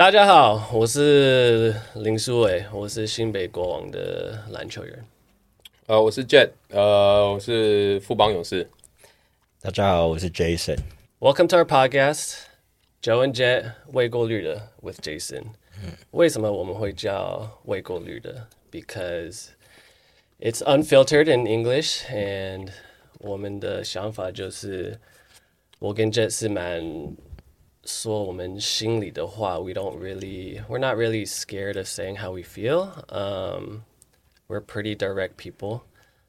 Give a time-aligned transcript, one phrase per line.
[0.00, 5.04] 大家好，我是林书纬，我是新北国王的篮球员。
[5.88, 8.66] 呃，我是 Jet，呃，我是富邦勇士。
[9.60, 12.44] 大家好，我是 Jason。Welcome to our podcast,
[13.02, 15.42] Joe and Jet 未过滤的 with Jason。
[15.82, 18.46] 嗯，为什么我们会叫未过滤的？
[18.72, 19.48] Because
[20.40, 22.70] it's unfiltered in English, and
[23.18, 24.98] 我们的想法就是，
[25.78, 27.14] 我跟 Jet 是蛮。
[27.84, 33.04] 说我们心里的话，we don't really, we're not really scared of saying how we feel.
[33.08, 33.84] Um,
[34.48, 35.82] we're pretty direct people.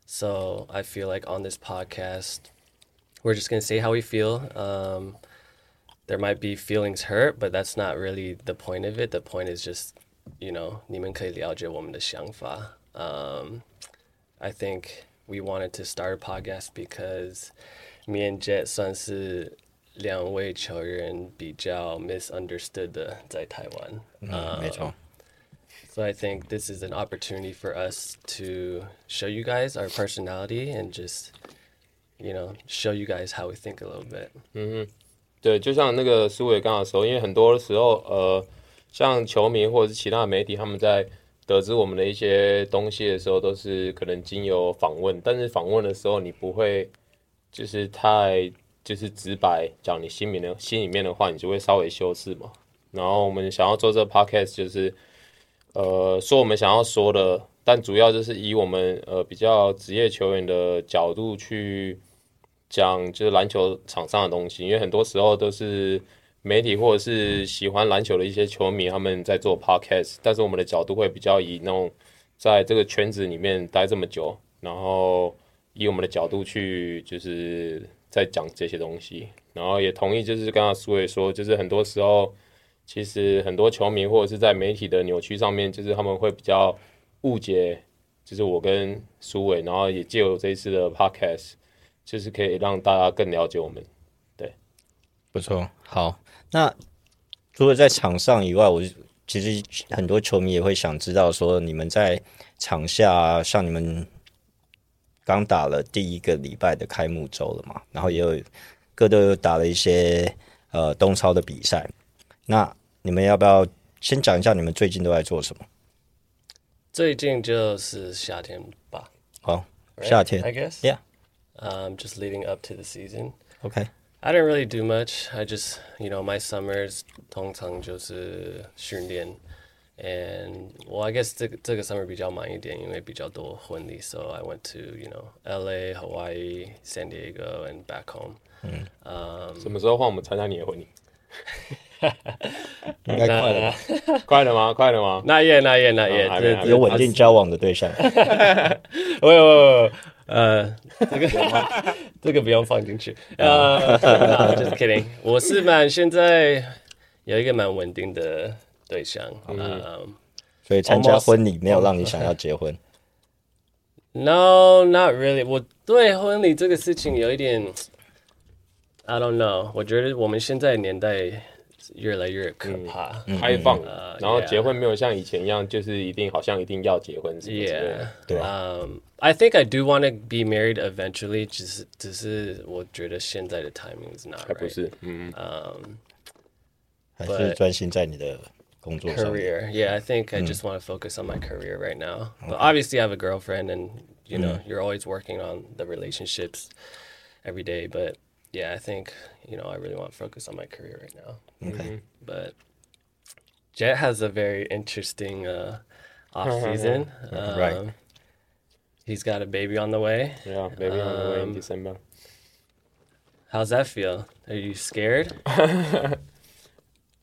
[0.06, 2.52] So I feel like on this podcast,
[3.24, 4.50] we're just going to say how we feel.
[4.56, 5.18] Um,
[6.08, 9.12] there might be feelings hurt, but that's not really the point of it.
[9.12, 9.96] The point is just,
[10.40, 12.78] you know, 你们可以了解我们的想法.
[12.94, 13.62] Um,
[14.40, 17.52] I think we wanted to start a podcast because
[18.06, 19.58] me and Jet 算是
[19.96, 24.94] 两位球员比较 misunderstood 的在台湾，嗯，没错。
[25.94, 30.94] So I think this is an opportunity for us to show you guys our personality and
[30.94, 31.32] just,
[32.18, 34.30] you know, show you guys how we think a little bit.
[34.54, 34.88] 嗯哼，
[35.42, 38.46] 对，就像那个书纬刚刚说，因为很多时候，呃，
[38.94, 41.06] 像球迷或者是其他媒体，他们在
[41.46, 46.90] 得知我们的一些东西的时候，都是可能经由访问，但是访问的时候，你不会
[47.52, 48.50] 就是太。
[48.87, 52.53] 就是直白讲你心里的心里面的话，你就会稍微修饰嘛。
[52.93, 54.95] 然后我们想要做这个 podcast，就是
[55.73, 61.99] 呃说我们想要说的，但主要就是以我们呃比较职业球员的角度去
[62.71, 64.65] 讲，就是篮球场上的东西。
[64.65, 66.01] 因为很多时候都是
[66.43, 71.91] 媒体或者是喜欢篮球的一些球迷他们在做 podcast，但是我们的角度会比较以那种
[72.39, 75.35] 在这个圈子里面待这么久，然后
[75.73, 77.83] 以我们的角度去就是。
[78.17, 82.35] 在讲这些东西，然后也同意，就是刚刚苏伟说，就是很多时候，
[82.87, 86.75] 其实很多球迷或者是在媒体的扭曲上面，就是他们会比较
[87.25, 87.83] 误解，
[88.25, 91.53] 就是我跟苏伟，然后也借由这一次的 podcast，
[92.07, 93.85] 就是可以让大家更了解我们。
[94.35, 94.51] 对，
[95.31, 95.69] 不错。
[95.83, 96.19] 好，
[96.53, 96.75] 那
[97.53, 98.83] 除了在场上以外，我
[99.27, 102.19] 其实很多球迷也会想知道，说你们在
[102.57, 104.07] 场下，像你们。
[105.27, 108.41] 刚打了第一个礼拜的开幕周了嘛，然后也有
[108.95, 110.33] 各队又打了一些
[110.71, 111.85] 呃东超的比赛。
[112.47, 112.73] 那
[113.03, 113.67] 你们要不要
[114.01, 115.67] 先讲一下你们最近都在做什么？
[116.93, 119.11] 最近就是夏天吧。
[119.43, 119.65] 好?
[120.01, 120.41] 夏天。
[120.45, 120.81] I guess.
[120.81, 120.99] Yeah.
[121.59, 123.33] Um, just leading up to the season.
[123.63, 123.89] Okay.
[124.21, 125.29] I didn't really do much.
[125.35, 129.35] I just, you know, my summers 通常就是训练。
[130.04, 137.68] And well, I guess 这个这个 summer 比较忙一点，因为比较多婚礼，so I went to you know L.A., Hawaii, San Diego,
[137.68, 138.38] and back home。
[139.04, 140.88] 嗯，什么时候换我们参加你的婚礼？
[143.06, 143.78] 应该快了吧？
[144.26, 144.74] 快了吗？
[144.74, 145.22] 快了吗？
[145.24, 146.66] Not yet, not yet, not yet。
[146.66, 147.92] 有稳定交往的对象？
[148.00, 149.40] 喂喂
[149.84, 149.92] 喂，
[150.26, 153.16] 呃，这个这个不用放进去。
[153.38, 154.00] 呃，
[154.56, 155.06] just kidding。
[155.22, 156.64] 我是蛮现在
[157.26, 158.56] 有一个蛮稳定的。
[158.89, 160.11] 对象，嗯，um,
[160.63, 162.77] 所以参加婚礼没有让你想要结婚
[164.13, 165.47] ？No, not really。
[165.47, 167.63] 我对婚礼这个事情有一点
[169.05, 169.71] ，I don't know。
[169.75, 171.43] 我觉得我们现在年代
[171.95, 173.81] 越来越可怕，开放，
[174.19, 178.39] 然后结婚没有像以前一样，就是一定好像一定要结婚是不是？Yeah，对。
[178.39, 184.49] Um, I think I do want to be married eventually，只是只是我觉得现在的 timing is not right。
[184.49, 185.99] 还不是，嗯嗯，
[187.15, 188.39] 还是专心在你的。
[188.87, 189.69] Career.
[189.73, 192.33] Yeah, I think I just want to focus on my career right now.
[192.41, 194.67] But obviously, I have a girlfriend, and you know, mm.
[194.67, 196.71] you're always working on the relationships
[197.45, 197.87] every day.
[197.87, 198.19] But
[198.53, 199.13] yeah, I think
[199.49, 201.69] you know, I really want to focus on my career right now.
[201.69, 201.85] Okay.
[201.85, 201.97] Mm-hmm.
[202.25, 202.55] But
[203.75, 205.81] Jet has a very interesting uh,
[206.33, 207.11] off season.
[207.33, 207.95] um, right.
[209.05, 210.35] He's got a baby on the way.
[210.45, 211.97] Yeah, baby um, on the way in um, December.
[213.51, 214.27] How's that feel?
[214.49, 215.41] Are you scared?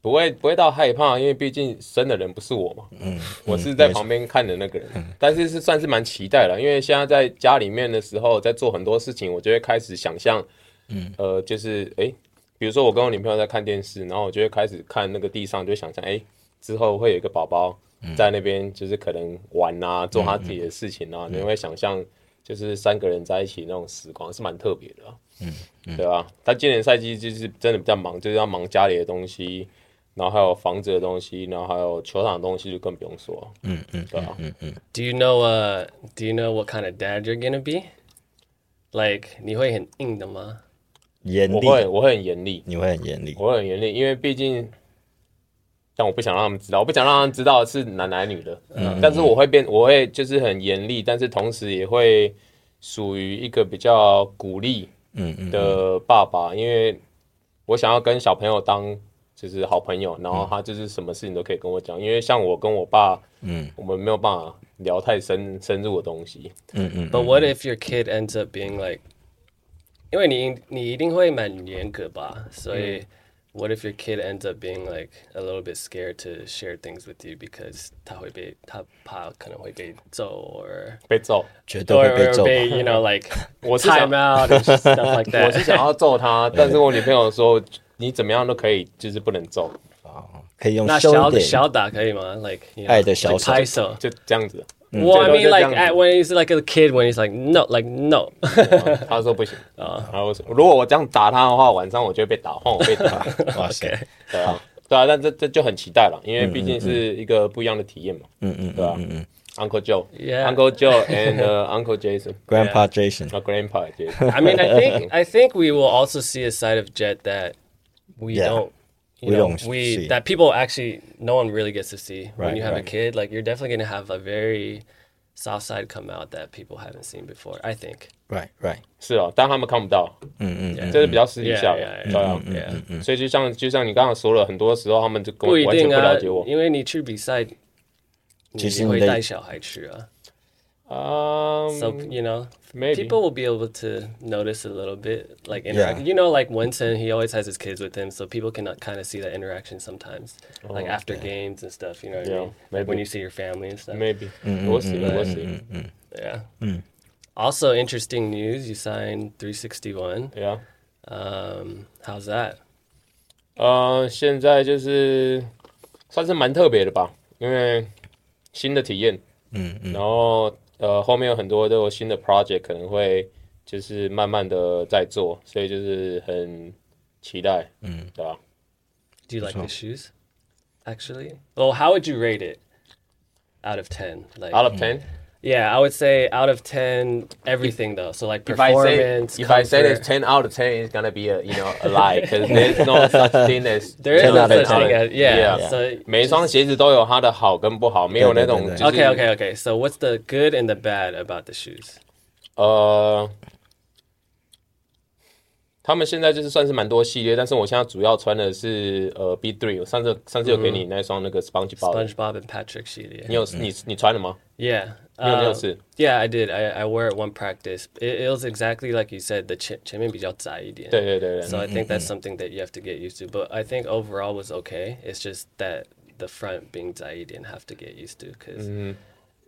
[0.03, 3.17] 不会不会到害怕，因为毕竟生的人不是我嘛，嗯，
[3.47, 10.45] 我是在旁边看的那个人，嗯、但是是算是蛮期待了，因为现在在家里面的时候，在做很多事情，我就会开始想象，
[10.89, 12.15] 嗯，呃，就是哎、欸，
[12.57, 16.23] 比如说我跟我女朋友在看电视，然后我就会开始看那个地上，就想象哎、欸，
[16.59, 17.73] 之后会有一个宝宝
[18.17, 22.03] 在那边，就是可能玩啊，做他自己的事情啊，你、嗯、会想象
[22.43, 25.53] 就是三个人在一起那种时光是蛮特别的、啊，嗯，
[25.87, 26.27] 嗯，对吧？
[26.43, 29.65] 他今年赛季就是真的比较忙，就是要忙家里的东西。
[30.15, 33.51] 然后还有房子的东西，然后还有球场的东西，就更不用说。
[33.63, 34.73] 嗯嗯，对啊，嗯嗯。
[34.93, 37.87] Do you know, uh, Do you know what kind of dad you're gonna be?
[38.91, 40.59] Like，你会很硬的吗？
[41.23, 41.55] 严厉。
[41.55, 42.63] 我会，我会很严厉。
[42.65, 43.35] 你会很严厉。
[43.39, 44.69] 我会很严厉，因为毕竟
[45.95, 48.61] 但我不想让他们知道，我不想让他们知道是男男女的。
[48.75, 52.35] 嗯，但是我会变，我会就是很严厉，但是同时也会
[52.81, 56.99] 属于一个比较鼓励嗯嗯的爸爸，因为
[57.65, 58.95] 我想要跟小朋友当
[59.35, 66.51] 就是好朋友，然后他就是什么事情都可以跟我讲，因为像我跟我爸，嗯，我们没有办法聊太深深入的东西。
[66.73, 67.09] 嗯嗯。
[67.11, 69.01] But what if your kid ends up being like？
[70.11, 73.03] 因为你你一定会蛮严格吧，所以。
[73.55, 77.23] What if your kid ends up being like a little bit scared to share things with
[77.23, 82.43] you because 他会被他怕可能会被揍，or 被揍，绝对会被揍。
[82.43, 83.29] 被 you know like
[83.61, 85.45] 我是想 time out and stuff like that。
[85.45, 87.61] 我是想要揍他，但是我女朋友说
[88.03, 89.71] 你怎么样都可以，就是不能揍。
[90.03, 90.27] 啊，
[90.59, 94.65] 可以用那小小打可以吗？Like 爱的小手，拍手就这样子。
[94.91, 98.31] Well, I mean, like at, when he's like a kid, when he's like no, like no，
[99.09, 100.07] 他说不行啊。
[100.11, 103.25] 然后如果我这样打他的话，晚上我就会被打，换我被打。
[103.57, 103.87] 哇塞，
[104.31, 108.21] 对啊，对啊，但这这就很期待了，因为毕竟是一个不一样的体验嘛。
[108.41, 108.95] 嗯嗯，对吧
[109.55, 114.29] ？Uncle Joe，Uncle Joe and Uncle Jason，Grandpa Jason，Grandpa Jason。
[114.29, 117.53] I mean, I think I think we will also see a side of Jet that
[118.18, 118.72] we don't.
[119.20, 120.08] You we know, don't we see.
[120.08, 122.86] that people actually no one really gets to see right, when you have right.
[122.86, 123.16] a kid.
[123.16, 124.82] Like you're definitely gonna have a very
[125.34, 127.58] soft side come out that people haven't seen before.
[127.64, 128.10] I think.
[128.28, 128.78] Right, right.
[129.00, 130.14] 是哦，但他们看不到。
[130.38, 133.02] 嗯嗯，这是比较私底下的，对啊，对啊。
[133.02, 137.44] 所以就像就像你刚刚说了，很多时候他们就跟我完全不了解我，因为你去比赛，
[138.52, 139.98] 你会带小孩去啊。
[140.92, 143.02] Um, so you know, maybe.
[143.02, 145.98] people will be able to notice a little bit, like interact.
[145.98, 146.06] Yeah.
[146.06, 148.98] You know, like Winston, he always has his kids with him, so people can kind
[148.98, 151.20] of see that interaction sometimes, oh, like after yeah.
[151.20, 152.02] games and stuff.
[152.02, 152.54] You know, what yeah, I mean?
[152.70, 152.80] Maybe.
[152.80, 153.96] Like when you see your family and stuff.
[153.96, 154.96] Maybe mm-hmm, we'll see.
[154.96, 155.44] Mm-hmm, we'll see.
[155.44, 155.88] Mm-hmm.
[156.16, 156.40] Yeah.
[156.62, 156.82] Mm.
[157.36, 160.32] Also, interesting news: you signed 361.
[160.34, 160.60] Yeah.
[161.06, 162.60] Um, how's that?
[163.56, 165.44] 呃，现在就是
[166.08, 167.86] 算是蛮特别的吧，因为
[168.54, 169.20] 新的体验，
[169.50, 170.56] 嗯嗯，然后。
[170.77, 173.29] 呃，后面有很多都有新的 project 可能会
[173.65, 176.73] 就是慢慢的在做，所以就是很
[177.21, 178.37] 期待，嗯，对吧
[179.27, 180.07] ？Do you like the shoes?
[180.85, 182.59] Actually, well, how would you rate it
[183.63, 184.25] out of ten?
[184.37, 184.99] Like out of ten?
[185.42, 188.10] Yeah, I would say out of ten, everything though.
[188.10, 189.38] So like performance.
[189.38, 191.40] If I say, if I say it's ten out of ten, it's gonna be a
[191.42, 194.92] you know a lie because there's no such thing as there is no such thing
[194.92, 195.58] as yeah.
[195.58, 195.68] yeah.
[195.68, 195.76] So
[196.06, 198.68] 每一双鞋子都有它的好跟不好，没有那种。
[198.76, 199.54] Okay, okay, okay.
[199.54, 201.98] So what's the good and the bad about the shoes?
[202.56, 203.30] 呃。
[205.82, 209.80] 他们现在就是算是蛮多系列，但是我现在主要穿的是呃 B three。
[209.80, 213.24] 我上次上次有给你那双那个 SpongeBob SpongeBob and Patrick 系列。
[213.26, 214.36] 你有你你穿了吗？
[214.58, 215.78] Yeah，你有没有试？
[215.96, 216.50] Yeah, I did.
[216.52, 217.86] I I wear it one practice.
[218.00, 219.46] It it was exactly like you said.
[219.46, 220.90] The 前前面比较窄一点。
[220.90, 221.42] 对对对对。
[221.42, 223.26] So I think that's something that you have to get used to.
[223.26, 224.98] But I think overall was okay.
[225.02, 225.84] It's just that
[226.18, 228.68] the front being 窄一点 have to get used to because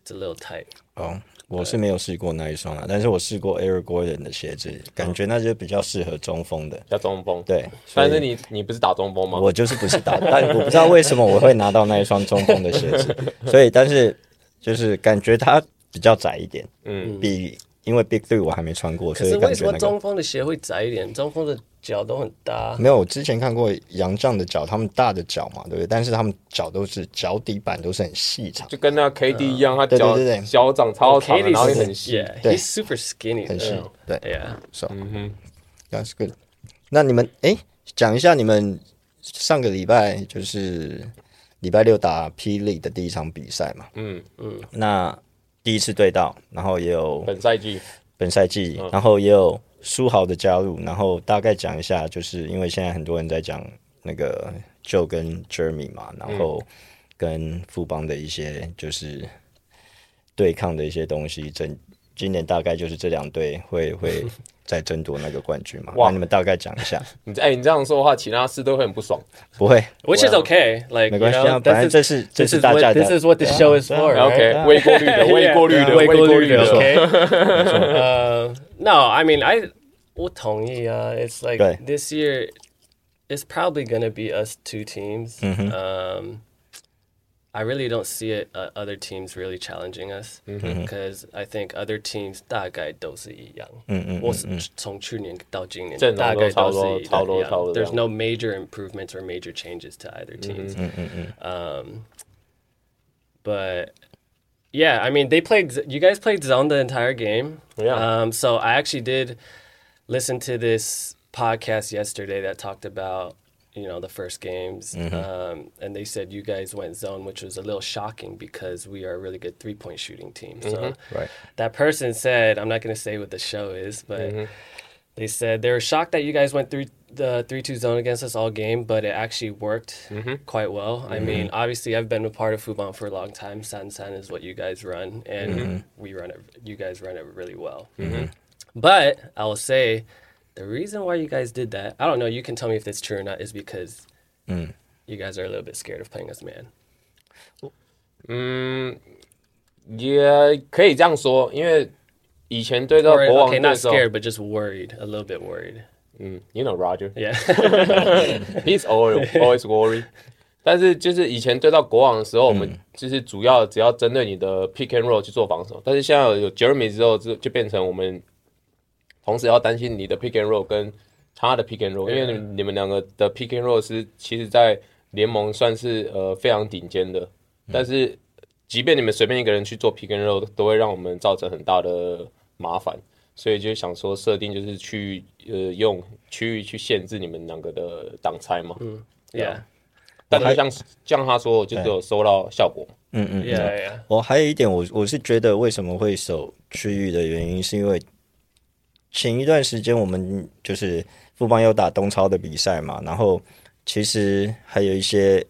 [0.02, 0.68] it's a little tight.
[0.94, 1.20] 哦。
[1.47, 7.43] 我是没有试过那一双啊，但是我试过 Air Gordon 的鞋子，感觉那就比较适合中锋的，叫中锋。
[7.43, 9.39] 对，但是你你不是打中锋吗？
[9.39, 13.15] 我就是不是打，但我不知道为什么我会拿到那一双中锋的鞋子，
[13.45, 14.17] 所以但是
[14.59, 15.61] 就是感觉它
[15.91, 21.13] 比较窄一点，嗯，比因为 Big Three 我还没穿过，所以感觉、那个、可是为什么中锋的鞋会窄一点？
[21.13, 21.57] 中锋的。
[21.85, 22.97] 脚都很大，没有。
[22.97, 25.85] 我之前看过杨绛的脚，他们大的脚嘛，对不对？
[25.85, 35.31] 但是他们脚都是脚底板都是很细长，就跟那个 KD 一样，他脚脚掌超长，然后也很细，对，super skinny，很细，对，Yeah，so，嗯哼
[35.91, 36.31] ，That's good。
[36.89, 37.55] 那你们哎，
[37.95, 38.79] 讲一下你们
[39.21, 41.07] 上个礼拜就是
[41.59, 43.85] 礼拜六打霹雳的第一场比赛嘛？
[43.93, 45.15] 嗯嗯，那
[45.61, 47.79] 第一次对到，然后也有本赛季，
[48.17, 49.61] 本赛季，然后也有。
[49.85, 53.63] 书豪的加入，然后大概讲一下，就是因为现在很多人在讲
[54.01, 54.51] 那个
[54.83, 56.59] Joe 跟 Jeremy 嘛，然后
[57.15, 59.23] 跟富邦的一些就是
[60.35, 61.51] 对抗的一些东西。
[61.51, 61.77] 整
[62.15, 64.23] 今年大概就是这两队会会
[64.63, 65.91] 再争夺那个冠军嘛？
[65.95, 67.01] 哇，你们大概讲一下。
[67.23, 69.19] 你哎，你这样说的话，其他四队会很不爽。
[69.57, 73.01] 不会，Which is okay，like 没关系啊，反正这是这是大家的。
[73.01, 74.17] This is what the show is for.
[74.17, 76.65] OK，未过滤的，未过滤的，未过滤的。
[76.73, 79.69] OK，No, I mean I
[80.15, 81.11] 我同意啊。
[81.11, 82.49] It's like this year,
[83.27, 85.43] it's probably gonna be us two teams.
[85.43, 86.39] Um,
[87.54, 91.98] I really don't see it uh, other teams really challenging us because I think other
[91.98, 93.68] teams 大概都是一样。
[94.22, 97.24] 我是从去年到今年大概都是一样。
[97.74, 100.76] There's no major improvements or major changes to either teams.
[101.40, 102.04] Um,
[103.42, 103.94] but
[104.72, 105.72] yeah, I mean, they played.
[105.88, 107.60] You guys played zone the entire game.
[107.76, 107.96] Yeah.
[107.96, 109.36] Um, so I actually did
[110.06, 113.34] listened to this podcast yesterday that talked about
[113.75, 115.13] you know, the first games, mm-hmm.
[115.13, 119.03] um, and they said you guys went zone, which was a little shocking because we
[119.03, 120.61] are a really good three point shooting team.
[120.61, 121.15] So mm-hmm.
[121.17, 121.29] Right.
[121.57, 124.51] that person said, I'm not going to say what the show is, but mm-hmm.
[125.15, 128.23] they said they were shocked that you guys went through the 3 2 zone against
[128.23, 130.11] us all game, but it actually worked
[130.45, 131.05] quite well.
[131.09, 133.61] I mean, obviously, I've been a part of Fubon for a long time.
[133.63, 137.25] San San is what you guys run, and we run it, you guys run it
[137.25, 137.89] really well.
[138.75, 140.05] But I will say,
[140.54, 142.86] the reason why you guys did that, I don't know, you can tell me if
[142.86, 144.02] it's true or not, is because
[144.46, 146.66] you guys are a little bit scared of playing us man.
[148.28, 148.98] 嗯，
[149.98, 151.90] 也可以这样说，因为
[152.48, 155.82] 以前对到 Or, 国王 okay, 队 not 的时候， scared, but just worried, a little bit worried.
[156.18, 157.32] 嗯，You know Roger， Yeah.
[158.64, 160.04] He's always always worry。
[160.62, 165.80] 但是就是以前对到国王的时候，我们就是主要只要针对你的 pick and roll 去做防守。
[165.82, 168.22] 但是现在有有 Jeremy 之后，就就变成我们
[169.25, 170.93] 同时要担心你的 pick and roll 跟
[171.35, 174.79] 他的 pick and roll，因为你们两个的 pick and roll 是其实在
[175.11, 177.27] 联盟算是呃非常顶尖的。
[177.71, 178.17] 但是
[178.67, 182.25] 即便你们随便一个人去做 pick and roll，都会让我们造成很大的
[182.57, 182.97] 麻烦。
[183.37, 188.77] 所以就想说设定就是去呃用区域去限制你们两个的挡拆嘛。
[189.33, 189.59] yeah.
[190.29, 190.71] 但是像
[191.03, 192.87] 像他说，就只有收到效果。
[193.11, 193.99] 嗯嗯 Yeah, yeah.
[194.07, 197.99] 我还有一点我，我是觉得为什么会守区域的原因，是因为
[199.15, 201.03] 前一段时间我们就是
[201.35, 203.41] 富邦有打东超的比赛嘛，然后
[203.85, 205.43] 其实还有一些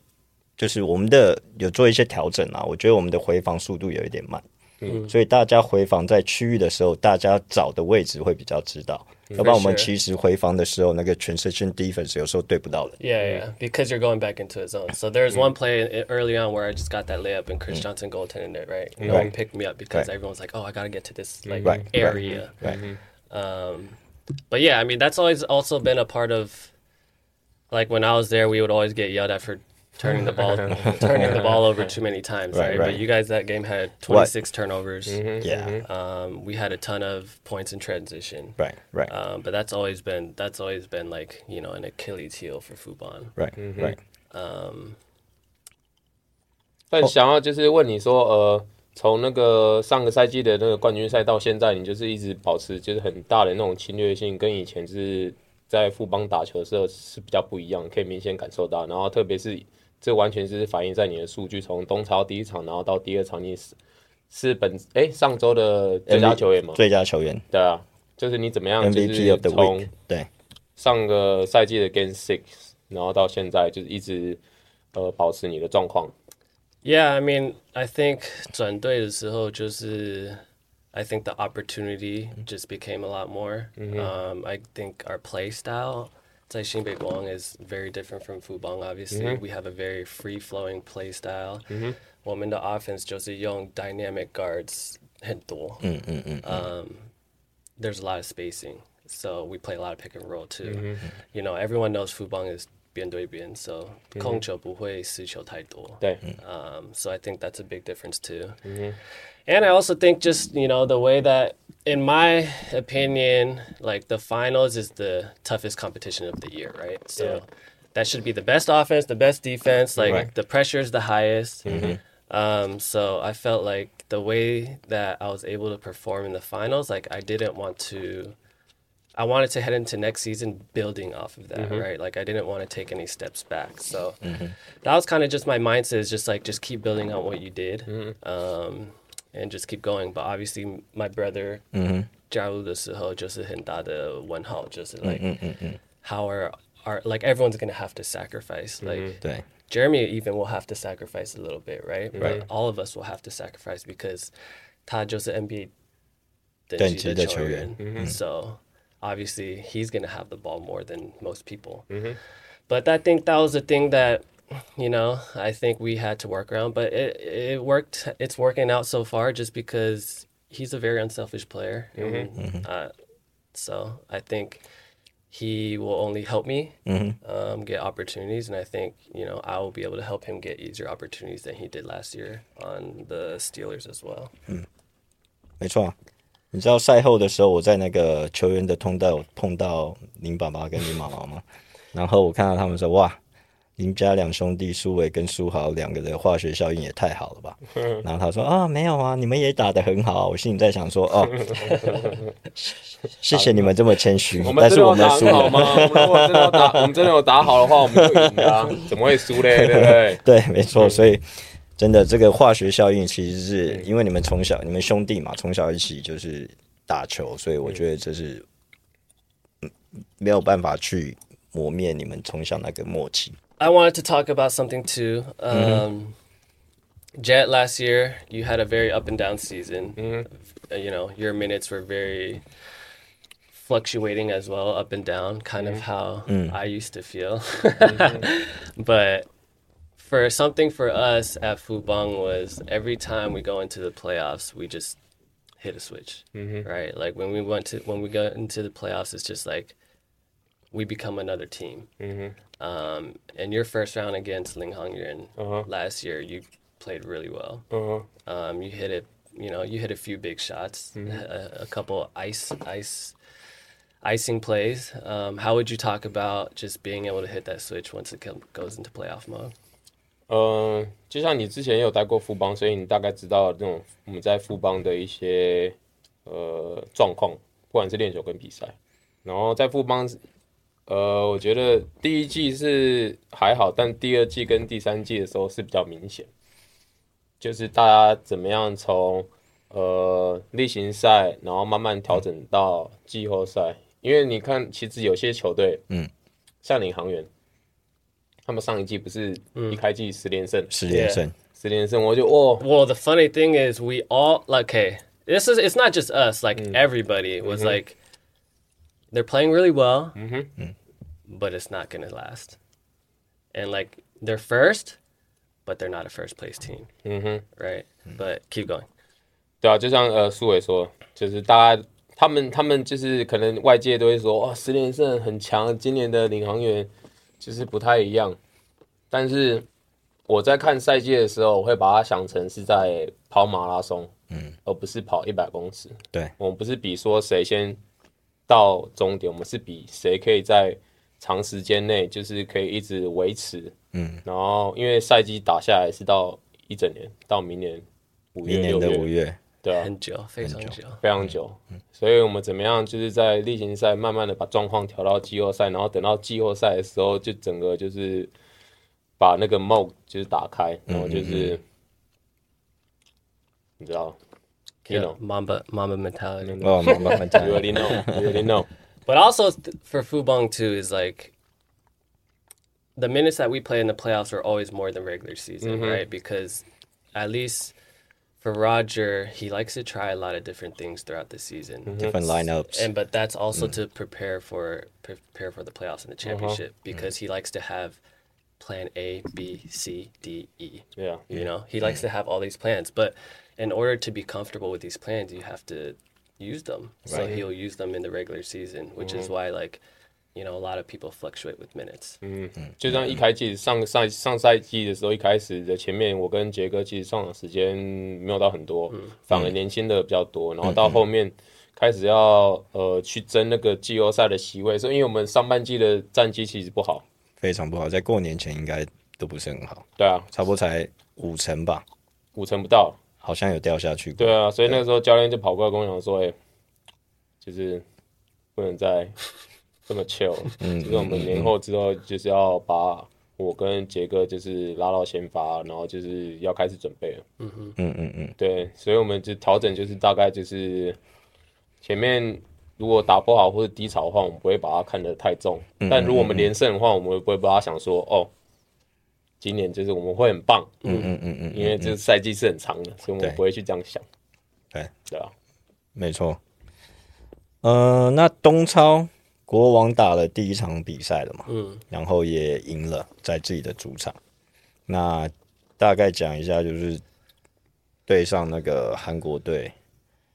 [0.55, 4.41] 就是我们的有做一些调整啊，我觉得我们的回防速度有一点慢，
[4.81, 12.95] 嗯，所以大家回防在区域的时候，大家找的位置会比较知道，要不然我们其实回防的时候，那个 transition defense 有时候对不到人。
[13.00, 14.93] Yeah, yeah, because you're going back into a zone.
[14.93, 18.12] So there's one play early on where I just got that layup and Chris Johnson
[18.12, 18.91] goaltended it, right?
[19.00, 21.65] No one picked me up because everyone's like, "Oh, I gotta get to this like
[21.93, 22.98] area." Right.
[23.35, 23.88] Um,
[24.49, 26.70] but yeah, I mean that's always also been a part of
[27.70, 29.61] like when I was there, we would always get yelled at for
[29.99, 32.78] turning the ball turning the ball over too many times, Right, right?
[32.78, 32.85] right.
[32.92, 35.06] But you guys that game had 26 turnovers.
[35.06, 35.82] Yeah.
[35.88, 38.54] Um, we had a ton of points in transition.
[38.56, 38.76] Right.
[38.92, 39.12] Right.
[39.12, 42.75] Um, but that's always been that's always been like you know an Achilles heel for
[42.75, 43.26] Fubon.
[43.37, 43.54] Right.
[43.76, 43.99] Right.
[46.88, 55.33] 但想要就是问你说，呃， 从那个上个赛季的那个冠军赛到现在，你就是一直保持就是很大的那种侵略性，跟以前就是
[55.67, 58.87] 在富邦打球的时候是比较不一样，可以明显感受到。
[58.87, 59.61] 然后特别是
[59.99, 63.75] 这完全是反映在你的数据，从东超第一场，然后到第二场，你是
[64.29, 66.73] 是本诶上周的最佳球员吗？
[66.75, 67.79] 最佳球员对啊，
[68.15, 69.85] 就是你怎么样就是从。
[70.07, 70.25] 对。
[70.75, 72.41] 上个赛季的 Game Six，
[72.89, 74.37] 然后到现在就是一直
[74.93, 76.09] 呃保持你的状况。
[76.85, 80.37] Yeah, I mean, I think 转队的时候就是
[80.92, 83.68] I think the opportunity just became a lot more.
[84.00, 86.11] Um, I think our play style
[86.49, 88.82] 在新北国王 is very different from Fubon.
[88.82, 91.61] Obviously, we have a very free flowing play style.
[92.25, 95.78] 我们的 offense 就是用 dynamic guards 很多。
[96.42, 96.97] Um,
[97.80, 100.97] there's a lot of spacing, so we play a lot of pick and roll too.
[101.32, 105.97] You know, everyone knows Fubon is 边对边, so 控球不会失球太多。
[106.00, 108.52] 对， Um, so I think that's a big difference too.
[109.47, 111.54] And I also think just, you know, the way that,
[111.85, 117.00] in my opinion, like the finals is the toughest competition of the year, right?
[117.09, 117.40] So Yeah.
[117.94, 120.35] that should be the best offense, the best defense, like Right.
[120.35, 121.64] the pressure is the highest.
[122.32, 126.40] Um, so I felt like the way that I was able to perform in the
[126.40, 128.35] finals, like I didn't want to
[129.16, 131.99] I wanted to head into next season building off of that, right?
[132.00, 133.80] Like I didn't want to take any steps back.
[133.80, 134.14] So
[134.85, 137.40] that was kind of just my mindset is just like just keep building on what
[137.40, 137.82] you did,
[138.23, 138.92] um,
[139.35, 140.12] and just keep going.
[140.12, 141.61] But obviously, my brother
[142.30, 145.20] 加入的时候就是很大的问号，就是 like
[146.02, 146.52] how are
[146.85, 151.35] are like everyone's gonna have to sacrifice like 对 Jeremy even will have to sacrifice
[151.37, 152.11] a little bit, right?
[152.12, 154.28] But all of us will have to sacrifice because
[154.87, 155.68] 他就是 NBA
[156.68, 157.75] 等级的球员。
[158.06, 158.59] So
[159.12, 161.85] obviously he's going to have the ball more than most people.
[161.89, 162.13] Mm-hmm.
[162.67, 164.24] But I think that was the thing that
[164.77, 166.74] you know I think we had to work around.
[166.74, 168.09] But it it worked.
[168.19, 171.91] It's working out so far, just because he's a very unselfish player.
[171.97, 172.39] Mm-hmm.
[172.41, 172.65] mm-hmm.
[172.65, 172.89] Uh,
[173.53, 174.47] so I think
[175.29, 177.12] he will only help me mm-hmm.
[177.29, 180.39] um, get opportunities, and I think you know I will be able to help him
[180.39, 184.31] get easier opportunities than he did last year on the Steelers as well.
[184.50, 184.65] Mm.
[185.57, 185.93] 没错，
[186.55, 191.41] 你知道赛后的时候，我在那个球员的通道碰到林爸爸跟林妈妈吗？
[191.91, 193.13] 然后我看到他们说：“哇，
[193.75, 197.57] 林家两兄弟苏伟跟苏豪两个的化学效应也太好了吧？
[198.05, 200.29] 然后他说啊，没有啊，你们也打得很好。
[200.29, 201.27] 我心里在想说哦，
[203.21, 204.41] 谢谢你们这么谦虚。
[204.57, 205.59] 但是我们输了吗？
[206.07, 209.67] 我们真的打，我们真的有打好的话，我们就赢了，怎么会输嘞？
[209.67, 210.19] 对不对？
[210.24, 210.88] 对，没错。
[210.89, 211.19] 所以
[211.76, 216.49] 真的这个化学效应，其实是因为你们从小你们兄弟嘛，从小一起就是
[216.87, 218.44] 打球，所以我觉得这是
[220.18, 221.16] 没有办法去
[221.52, 223.32] 磨灭你们从小那个默契。
[223.59, 225.25] I wanted to talk about something too.
[225.38, 227.23] Um, mm-hmm.
[227.23, 229.94] Jet, last year you had a very up and down season.
[229.94, 230.32] Mm-hmm.
[230.70, 232.40] Uh, you know, your minutes were very
[233.50, 235.76] fluctuating as well, up and down, kind mm-hmm.
[235.76, 236.52] of how mm.
[236.52, 237.40] I used to feel.
[237.40, 238.82] Mm-hmm.
[238.82, 239.26] but
[240.05, 244.67] for something for us at Fubang was every time we go into the playoffs, we
[244.67, 245.00] just
[245.57, 246.67] hit a switch, mm-hmm.
[246.67, 246.95] right?
[246.95, 249.75] Like when we went to when we go into the playoffs, it's just like
[250.71, 251.88] we become another team.
[252.00, 252.63] Mm-hmm.
[252.63, 255.63] Um, and your first round against Ling Hongyuan uh-huh.
[255.65, 256.43] last year, you
[256.79, 257.63] played really well.
[257.71, 258.31] Uh-huh.
[258.31, 261.12] Um, you hit it, you know, you hit a few big shots, mm-hmm.
[261.12, 263.15] a, a, couple ice, ice,
[264.03, 264.93] icing plays.
[265.03, 268.25] Um, how would you talk about just being able to hit that switch once it
[268.53, 269.53] goes into playoff mode?
[270.27, 275.74] 呃，就像你之前也有待过富邦，所以你大概知道这种我们在富邦的一些
[276.24, 278.67] 呃状况，不管是练球跟比赛。
[279.24, 280.10] 然后在富邦
[280.86, 286.25] 呃，我觉得第一季是还好，但第二季跟第三季的时候是比较明显，
[287.39, 289.27] 就是大家怎么样从
[289.70, 293.75] 呃例行赛，然后慢慢调整到季后赛。
[294.01, 296.08] 因为你看，其实有些球队，嗯，
[296.62, 297.25] 像领航员，
[298.44, 299.37] 他们上一季不是
[299.70, 302.59] 一开季十连胜，十连胜，十连胜，我就哦。
[302.62, 306.61] Well, the funny thing is, we all like, okay, this is it's not just us, like
[306.75, 307.97] everybody was like.
[309.12, 310.64] they're playing really well, mm-hmm.
[311.28, 312.59] but it's not going to last.
[313.54, 314.99] And like they're first,
[315.64, 317.38] but they're not a first place team, mm-hmm.
[317.62, 317.87] right?
[318.06, 318.16] Mm-hmm.
[318.16, 318.87] But keep going.
[319.61, 321.82] 对啊，就像呃苏伟说，就是大家
[322.16, 326.88] 他们他们就是可能外界都会说哇十连胜很强，今年的领航员
[327.45, 328.36] 就是不太一样。
[329.10, 329.63] 但是
[330.25, 335.89] 我在看赛季的时候，我会把它想成是在跑马拉松，嗯，而不是跑一百公尺。
[336.10, 337.75] 对，我们不是比说谁先。
[338.47, 340.77] 到终点，我们是比谁可以在
[341.17, 343.73] 长时间内，就是可以一直维持。
[343.93, 347.81] 嗯，然后因为赛季打下来是到一整年，到明年
[348.34, 351.50] 五月六月，五月，对啊，很久，非常久，非常久。
[351.70, 358.29] 嗯，所以我们怎么样，就是在例行赛慢慢的把状况调到季后赛，然后等到季后赛的时候，就整个就是
[359.18, 361.61] 把那个 mode 就是打开，然后就是、嗯嗯嗯、
[363.79, 364.16] 你知道。
[364.88, 366.64] you know, Mamba Mamba mentality.
[366.64, 367.46] Oh, Mamba mentality.
[367.46, 367.88] you already know.
[368.09, 368.66] You already know.
[369.07, 371.33] But also th- for Fubong too is like
[372.96, 375.85] the minutes that we play in the playoffs are always more than regular season, mm-hmm.
[375.85, 376.11] right?
[376.11, 376.64] Because
[377.14, 377.72] at least
[378.45, 381.97] for Roger, he likes to try a lot of different things throughout the season, mm-hmm.
[381.97, 383.71] different lineups, and but that's also mm.
[383.71, 386.29] to prepare for prepare for the playoffs and the uh-huh.
[386.29, 386.81] championship uh-huh.
[386.84, 387.21] because mm.
[387.21, 387.99] he likes to have
[388.60, 390.81] plan A, B, C, D, E.
[390.95, 393.15] Yeah, you know, he likes to have all these plans, but
[393.58, 395.95] in order to be comfortable with these plans, you have to
[396.38, 396.91] use them.
[397.08, 397.15] Right.
[397.15, 399.21] So he'll use them in the regular season, which mm-hmm.
[399.21, 399.81] is why like
[400.36, 402.15] you know a lot of people fluctuate with minutes.
[402.21, 410.54] 嗯，就像一开季上上上赛季的时候，一开始的前面，我跟杰哥其实上场时间没有到很多，嗯、反而年轻的比较多。
[410.54, 411.32] 然后到后面
[411.74, 417.04] 开始要呃去争那个季后赛的席位，所以因为我们上半季的战绩其实不好，
[417.38, 418.86] 非常不好，在过年前应该
[419.17, 419.86] 都不是很好。
[419.98, 421.84] 对啊，差不多才五成吧，
[422.34, 422.93] 五成不到。
[423.17, 424.13] 好像有掉下去。
[424.13, 426.34] 对啊，所以那个时候教练就跑过来跟我讲说：“哎、欸，
[427.39, 427.82] 就是
[428.54, 429.10] 不能再
[429.86, 440.93] 这么 chill，嗯， 就是我们年后之后就是要把我跟杰哥就是拉到先发，然后就是要开始准备了。”嗯嗯，嗯嗯嗯，对，所以我们就调整，就是大概就是
[441.80, 442.41] 前面
[442.78, 448.28] 如果打不好或者低潮的话，我们不会把它看得太重；嗯嗯嗯，但如果我们连胜的话，我们不会把它想说哦。
[449.38, 454.02] 今年就是我们会很棒，嗯嗯嗯嗯，因为这个赛季是很长的，所以我们不会去这样想。
[454.71, 455.30] 对对啊，
[455.93, 456.36] 没错。
[457.62, 459.08] 嗯、呃，那东超
[459.45, 461.45] 国王打了第一场比赛了嘛？
[461.47, 464.13] 嗯，然后也赢了，在自己的主场。
[464.86, 465.29] 那
[465.77, 466.99] 大概讲一下，就是
[468.05, 469.71] 对上那个韩国队。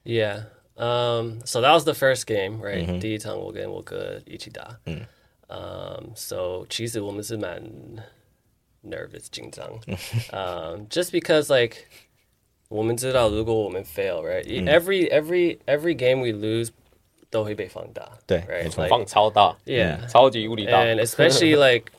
[0.03, 0.45] Yeah,
[0.75, 4.79] um, so that was the first game, right？、嗯、第一场我跟我哥一起打。
[4.85, 5.05] 嗯，
[5.47, 7.61] 嗯、um,，so 其实我们是蛮。
[8.83, 9.79] nervous 紧张
[10.31, 11.77] ，um, just because like
[12.67, 16.69] 我们知道如果我们 fail right、嗯、every every every game we lose
[17.30, 21.90] 都会被放大，对，right 放超大，yeah，超级无敌大，and especially like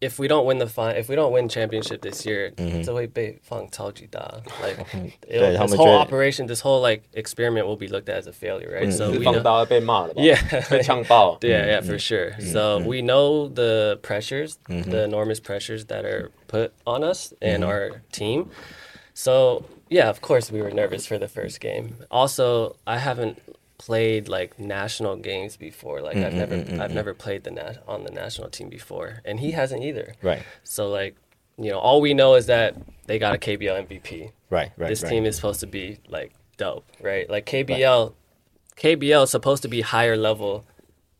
[0.00, 2.82] if we don't win the fin, if we don't win championship this year, Mm-hmm.
[2.82, 4.42] 这会被放超级大.
[4.62, 4.84] Like
[5.26, 8.08] 对， it'll- 他 this 们 whole 觉得- operation, this whole like experiment will be looked
[8.10, 8.90] at as a failure, right?
[8.92, 10.20] So 是 we 放 know, 大被骂了吧？
[10.20, 11.38] yeah, 被呛爆。
[11.40, 11.70] yeah, Mm-hmm.
[11.70, 12.32] yeah, for sure.
[12.40, 17.70] So we know the pressures, the enormous pressures that are put on us and Mm-hmm.
[17.70, 18.50] our team.
[19.14, 21.94] So yeah, of course we were nervous for the first game.
[22.10, 23.38] Also, I haven't
[23.79, 26.01] played like national games before.
[26.01, 29.39] Like I've never, Mm-hmm, I've never played the nat- on the national team before, and
[29.39, 30.13] he hasn't either.
[30.21, 31.15] Right, So like,
[31.57, 32.75] you know, all we know is that
[33.07, 34.31] they got a KBL MVP.
[34.51, 35.09] right, right, this right.
[35.09, 37.27] team is supposed to be like dope, right?
[37.29, 38.13] Like KBL,
[38.77, 40.65] KBL is supposed to be higher level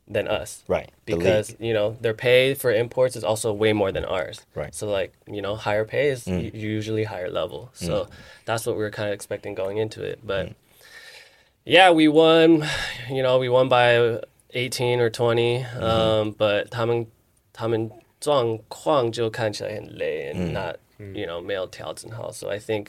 [0.07, 0.89] than us, right.
[1.05, 4.71] Because you know their pay for imports is also way more than ours, Right.
[4.71, 4.75] Mm.
[4.75, 8.07] So like you know higher pay is u- usually higher level, so
[8.45, 10.19] that's what we were kind of expecting going into it.
[10.25, 10.55] But Mm
[11.68, 12.64] yeah, we won.
[13.10, 15.82] You know, we won by eighteen or 20 Mm-hmm.
[15.82, 17.06] Um, but 他们
[17.52, 17.90] 他们
[18.20, 20.36] 状况就看起来很累 Mm.
[20.36, 22.88] and not you know 没有调整好 So I think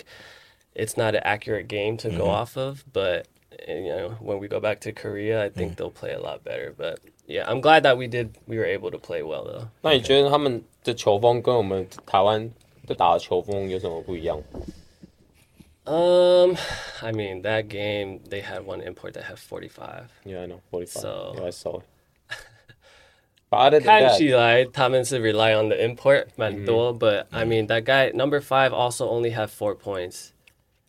[0.75, 2.29] it's not an accurate game to go Mm-hmm.
[2.29, 3.23] off of, but
[3.67, 5.53] and, you know when we go back to Korea, I Mm.
[5.53, 6.73] think they'll play a lot better.
[6.77, 8.35] But yeah, I'm glad that we did.
[8.47, 9.67] We were able to play well though.
[9.81, 12.49] 那你觉得他们的球风跟我们台湾
[12.87, 14.39] 的打的球风有什么不一样？
[15.89, 16.57] Um,
[17.03, 20.11] I mean that game they had one import that had 45.
[20.25, 21.01] Yeah, I know, forty five.
[21.01, 21.83] So- yeah, I saw it.
[23.51, 26.41] But other than 看 that, 起来他们是 rely on the import Mm-hmm.
[26.41, 30.33] 蛮多, but I mean that guy number five also only had four points,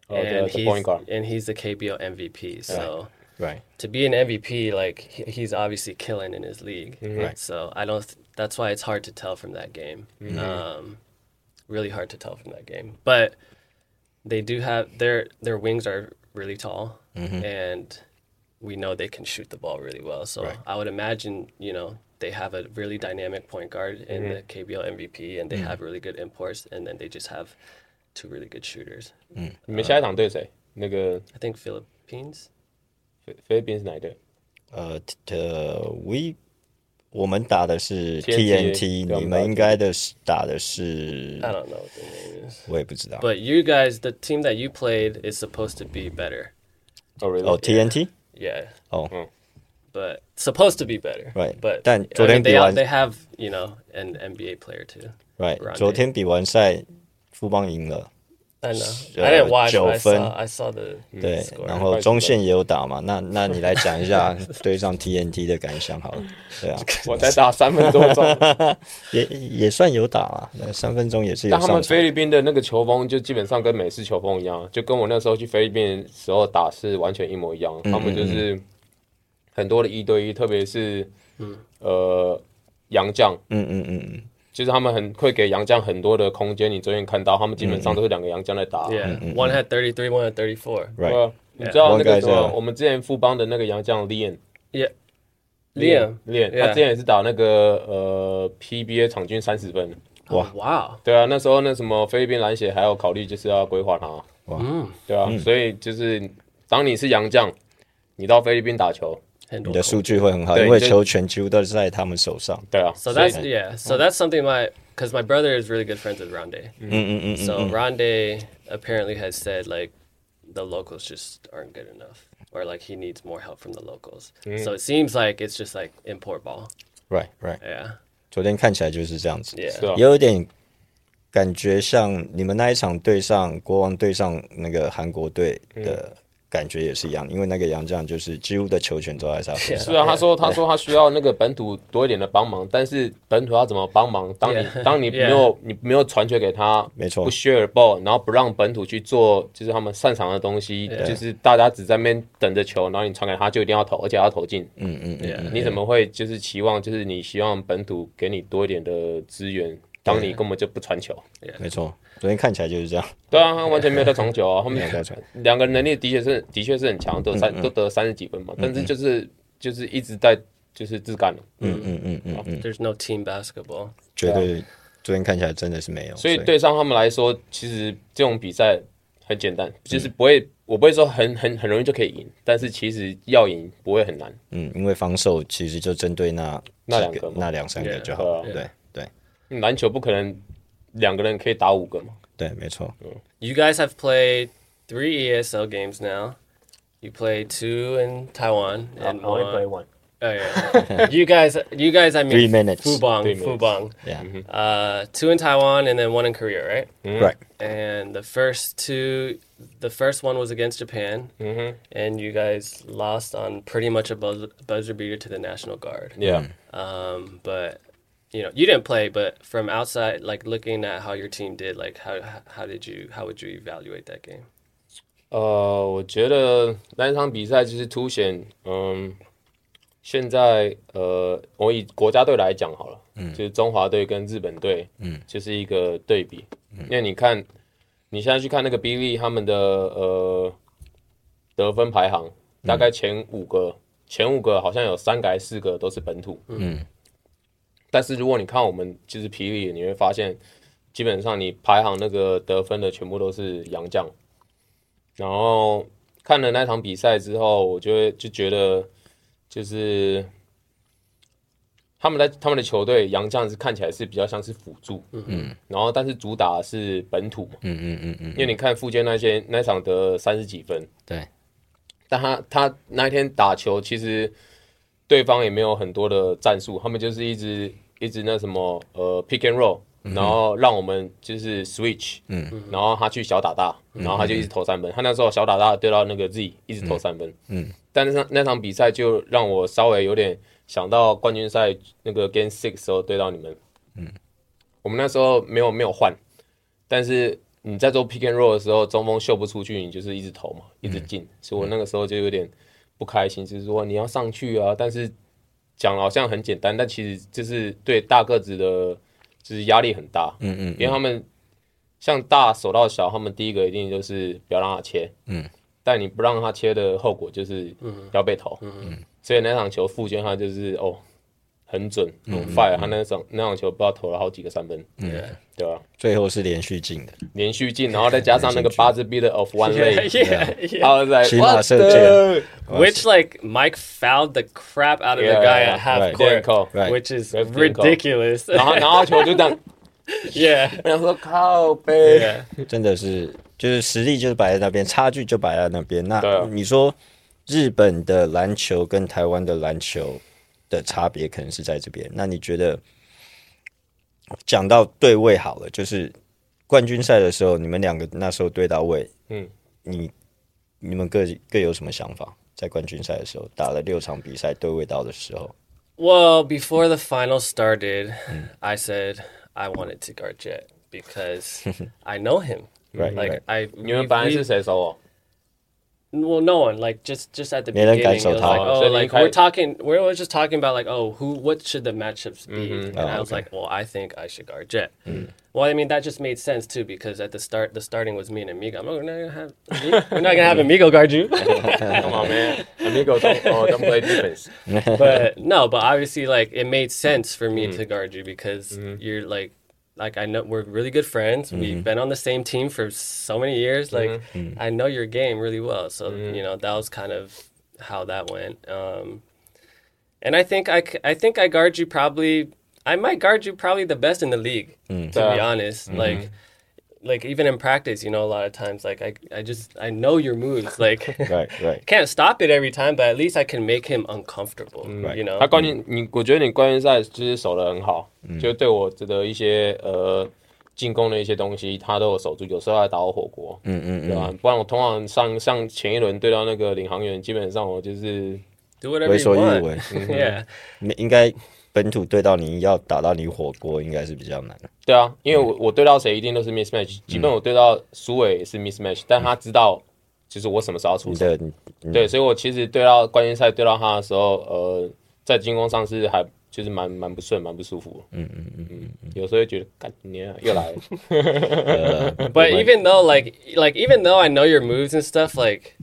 [0.09, 1.07] oh, the, and the he's point guard.
[1.09, 2.65] and he's the KBO MVP.
[2.65, 3.09] So
[3.39, 6.97] Right, to be an MVP, like he, he's obviously killing in his league.
[7.03, 7.39] Right.
[7.39, 8.03] So I don't.
[8.35, 10.07] That's why it's hard to tell from that game.
[10.39, 10.97] Um,
[11.69, 12.97] really hard to tell from that game.
[13.05, 13.35] But
[14.25, 17.99] they do have their their wings are really tall, and
[18.61, 20.25] we know they can shoot the ball really well.
[20.27, 20.59] So Right.
[20.67, 24.85] I would imagine you know they have a really dynamic point guard in the KBL
[24.97, 27.55] MVP, and they have really good imports, and then they just have
[28.15, 29.12] two really good shooters.
[29.67, 30.51] 你们下一场对谁？
[30.75, 32.47] 那个 I think Philippines.
[33.25, 34.17] 菲菲律宾是哪一队？
[34.73, 36.35] 呃呃，we
[37.11, 42.57] 我们打的是 TNT TNT，对你们应该的是打的是 I don't know what the name is.
[42.69, 43.19] 我也不知道。
[43.19, 46.49] But you guys, the team that you played is supposed to be better.
[47.21, 47.45] Oh, really?
[47.47, 48.67] 哦，TNT Yeah.
[48.91, 49.09] 哦
[49.95, 51.33] But supposed to be better.
[51.35, 51.59] Right.
[51.59, 55.09] But 但 I 昨天 mean, they, 比完 they have, you know, an NBA player too.
[55.39, 56.85] ，right， Grande 昨天比完赛，
[57.33, 58.11] 富邦赢了，
[58.63, 58.86] I know.
[59.17, 60.21] Uh, I didn't watch, but I 九分。
[60.21, 60.82] saw, I saw the
[61.19, 66.24] 对，然后中线也有打嘛，那 那你来讲一下对上 TNT 的感想好了，
[66.62, 68.24] 对啊， 我才打三分多钟，
[69.13, 77.74] 也也算有打啊，那三分钟也是有但他们菲律宾的那个球风就基本上跟美式球风一样，就跟我那时候去菲律宾的时候打是完全一模一样。
[77.86, 78.62] 他们就是
[79.56, 81.10] 很多的一对一，特别是
[81.80, 82.39] 呃
[82.89, 84.21] 洋将，嗯嗯嗯嗯，
[84.52, 86.70] 就是他们很会给洋将很多的空间。
[86.70, 88.90] 你昨天看到，他们基本上都是两个洋将在打。
[88.90, 89.34] Yeah.
[89.34, 90.88] One had 33, one had 34.
[90.96, 94.38] 对 right，啊你知道那个什么我们之前富邦的那个洋将 Lian。
[94.72, 94.92] Yeah.
[95.76, 96.18] Liam.
[96.28, 99.96] Lian，他之前也是打那个呃 PBA 场均三十分。
[100.30, 104.08] 哇哇对啊，那时候那什么菲律宾篮协还要考虑就是要规划他。
[104.46, 104.62] 哇，
[105.06, 106.30] 对啊，所以就是
[106.68, 107.52] 当你是洋将，
[108.16, 109.18] 你到菲律宾打球，
[109.51, 112.61] 你的数据会很好，对因为就球权几乎都是在他们手上。
[112.71, 112.93] 对啊。
[112.97, 113.77] So 所以 that's, yeah.
[113.77, 116.71] So that's something my, because my brother is really good friends with Ronde.
[116.81, 119.93] 嗯嗯嗯 So Ronde apparently has said like
[120.53, 124.33] the locals just aren't good enough, or like he needs more help from the locals.
[124.65, 126.69] So it seems like it's just like import ball.
[127.09, 127.99] ，right right， Yeah,
[128.31, 130.45] 昨天看起来就是这样子， yeah, 是啊也有点
[131.31, 136.17] 感觉像你们那一场对上国王对上那个韩国队的
[136.52, 139.80] 感觉也是一样，因为那个杨将就是几乎的球权都在他手上。
[139.80, 144.34] 是啊，他说他说他需要那个本土多一点的帮忙，但是本土要怎么帮忙？
[144.38, 154.68] 当你.当你没有你没有传球给他，没错不 share ball，然后不让本土去做就是他们擅长的东西，就是大家只在那边等着球，然后你传给他就一定要投，而且要投进。
[154.76, 161.16] 嗯嗯嗯你怎么会就是期望就是你希望本土给你多一点的资源，当你根本就不传球？
[161.60, 163.06] 没错，昨天看起来就是这样。
[163.30, 170.36] 对啊，他完全没有在传球啊，他们没有在传两个人能力的确是的确是很强，都三都得三十几分嘛，但是就是就是一直在
[170.74, 171.44] 就是自干了。
[171.60, 173.90] 嗯嗯嗯嗯嗯，There's no team basketball.
[174.16, 174.64] 绝对
[175.04, 176.16] 昨天看起来真的是没有。
[176.16, 178.80] 所以对上他们来说，其实这种比赛
[179.24, 184.34] 很简单，就是不会，我不会说很很很容易就可以赢，但是其实要赢不会很难。
[184.50, 188.24] 嗯，因为防守其实就针对那那两个嘛那两三个就好。
[188.24, 188.70] yeah 对对
[189.51, 190.35] 篮球不可能
[190.93, 192.15] 两个人可以打五个嘛。
[192.37, 192.95] 对，没错。
[193.39, 194.51] You guys have played
[194.89, 196.35] three ESL games now.
[197.01, 199.69] You played two in Taiwan and one.
[199.71, 199.85] one.
[200.23, 201.11] Oh yeah.
[201.11, 202.17] you guys, you guys.
[202.17, 202.83] I mean, Three minutes.
[202.87, 203.47] Fubong, Three minutes.
[203.62, 203.93] Fubong.
[204.07, 204.23] Yeah.
[204.49, 206.89] Uh, two in Taiwan and then one in Korea, right?
[207.05, 207.37] Right.
[207.61, 209.39] And the first two,
[209.81, 211.77] the first one was against Japan, Mm-hmm.
[211.93, 216.15] and you guys lost on pretty much a buzzer, buzzer beater to the National Guard.
[216.17, 216.47] Yeah.
[216.73, 217.81] Um, but
[218.32, 221.76] you know, you didn't play, but from outside, like looking at how your team did,
[221.76, 224.44] like how how did you how would you evaluate that game?
[225.30, 229.15] 呃，我觉得那一场比赛就是凸显，嗯，
[230.02, 236.44] 现在呃，我以国家队来讲好了，嗯，就是中华队跟日本队，嗯，就是一个对比，
[236.78, 237.41] 因为你看，
[238.10, 240.54] 你现在去看那个比利他们的呃
[241.56, 242.30] 得分排行，
[242.65, 243.74] 大概前五个，
[244.08, 246.86] 前五个好像有三个还是四个都是本土，嗯，
[247.92, 250.36] 但是如果你看我们就是皮里，你会发现，
[250.94, 254.10] 基本上你排行那个得分的全部都是洋将。
[255.16, 255.86] 然后
[256.24, 258.88] 看了那场比赛之后，我就会就觉得，
[259.50, 260.26] 就是
[262.00, 271.28] 他们在他们的球队洋将是看起来是比较像是辅助，嗯，然后但是主打是本土嘛，嗯嗯嗯嗯，因为你看福建那些那场得三十几分，对，
[272.08, 274.34] 但他他那一天打球其实
[275.12, 279.80] 对方也没有很多的战术，他们就是一直一直那什么呃 pick and roll。
[280.04, 284.91] 然后让我们就是 switch，嗯，然后他去小打大，然后他就一直投三分。
[284.93, 287.71] 他那时候小打大对到那个 Z，一直投三分，嗯。
[287.93, 293.56] 但是那那场比赛就让我稍微有点想到冠军赛那个 Game Six 时候对到你们，
[293.95, 294.08] 嗯。
[294.82, 296.12] 我们那时候没有没有换，
[296.88, 301.28] 但是你在做 pick and roll 的时候，中锋秀不出去，你就是一直投嘛，一直进。
[301.41, 302.50] 所以我那个时候就有点
[303.02, 305.12] 不开心，就是说你要上去啊，但是
[305.76, 308.96] 讲好像很简单，但其实就是对大个子的。
[309.44, 311.26] 就是压力很大，嗯嗯，因为他们
[312.00, 315.44] 像大手到小，他们第一个一定就是不要让他切，嗯，
[315.82, 317.76] 但你不让他切的后果就是
[318.14, 318.72] 要被投，嗯。
[318.84, 320.96] 嗯，所以那场球富坚他就是哦
[321.72, 325.10] 很准，很 fire，他那场那场球不知道投了好几个三分，嗯，
[325.56, 325.82] 对吧？
[325.98, 330.86] 最后是连续进的，连续进，然后再加上那个 buzzer beater of one leg，yeah, yeah.
[330.86, 335.42] I was like 骑马射 the Which like Mike fouled the crap out of the Yeah,
[335.42, 336.68] guy yeah, at half court, Didn't call.
[336.74, 336.92] Right.
[336.92, 338.52] which is ridiculous.
[338.52, 339.58] 然后然后球就这样
[340.34, 342.66] ，yeah, 我想说靠背，yeah.
[342.68, 346.04] 真的是就是实力就是摆在那边，差距就摆在那边。
[346.04, 346.94] 那你说
[347.48, 350.20] 日本的篮球跟台湾的篮球
[350.71, 352.11] 的差别可能是在这边。
[352.12, 352.79] 那你觉得
[354.45, 356.12] 讲到对位好了，就是
[356.67, 359.49] 冠军赛的时候，你们两个那时候对到位，嗯，
[359.83, 360.11] 你
[360.79, 362.37] 你们各各有什么想法？
[362.55, 365.55] 在冠军赛的时候打了六场比赛对位到的时候，
[365.97, 368.15] Well, before the final started,
[368.61, 369.19] I said
[369.53, 371.62] I wanted to guard Jet because
[372.05, 372.62] I know him.
[372.95, 373.43] Right, Like right.
[373.45, 374.99] I, 你们 we- 本来 we- 是谁守我？
[376.13, 378.00] well, no one like just just at the beginning.
[378.00, 381.12] It was like, oh, so like we're talking, we we're just talking about like, oh,
[381.13, 382.69] who, what should the matchups be?
[382.69, 382.88] Mm-hmm.
[382.89, 383.38] And oh, I was okay.
[383.38, 384.91] like, well, I think I should guard Jet.
[385.08, 385.30] Mm.
[385.54, 388.30] Well, I mean that just made sense too because at the start, the starting was
[388.30, 388.80] me and Amigo.
[388.80, 389.54] I'm not gonna have,
[390.12, 391.28] we're not gonna have Amigo guard you.
[391.30, 394.50] Come on, man, Amigo, don't, oh, don't play defense.
[394.67, 397.76] but no, but obviously, like it made sense for me mm.
[397.78, 399.02] to guard you because mm-hmm.
[399.02, 399.54] you're like
[399.96, 401.52] like I know we're really good friends.
[401.52, 401.82] We've mm-hmm.
[401.82, 403.90] been on the same team for so many years.
[403.90, 404.12] Mm-hmm.
[404.12, 404.62] Like mm-hmm.
[404.62, 407.50] I know your game really well, so you know that was kind of
[407.80, 408.68] how that went.
[408.70, 409.22] Um,
[410.22, 412.52] and I think I I think I guard you probably.
[412.84, 415.12] I might guard you probably the best in the league, mm.
[415.12, 415.92] to be honest.
[415.94, 416.32] Like.
[417.04, 419.90] Like even in practice, you know, a lot of times, like I, I just I
[419.90, 420.78] know your moves.
[420.78, 424.86] Like right right，can't stop it every time, but at least I can make him uncomfortable.
[425.16, 428.08] You know, 他关键，你我觉得你关键赛就是守得很好，
[428.40, 430.30] 就对我的一些呃
[430.76, 434.32] 进攻的一些东西，他都有守住，有时候还打我火锅，嗯嗯对吧？
[434.40, 438.40] 不然我通常上上前一轮对到那个领航员，基本上我就是
[438.80, 439.64] do whatever 为 you 所欲 want.
[439.64, 439.78] 为。
[440.06, 440.46] Yeah,
[440.78, 441.34] 你应该
[441.74, 444.70] 本土对到你要打到你火锅，应该是比较难的。
[444.86, 449.82] 对啊，因为我我对到谁一定都是 mismatch，基本我对到苏伟也是 mismatch，但他知道
[450.28, 451.26] 就是我什么时候要出手。
[451.26, 454.90] 你的你对，所以我其实对到冠军赛对到他的时候，呃，
[455.24, 458.04] 在进攻上是还就是蛮蛮不顺，蛮不舒服。
[458.12, 460.78] 嗯嗯嗯嗯，有时候会觉得，干你啊又来了。
[461.10, 465.78] 呃 but even though like like even though I know your moves and stuff, like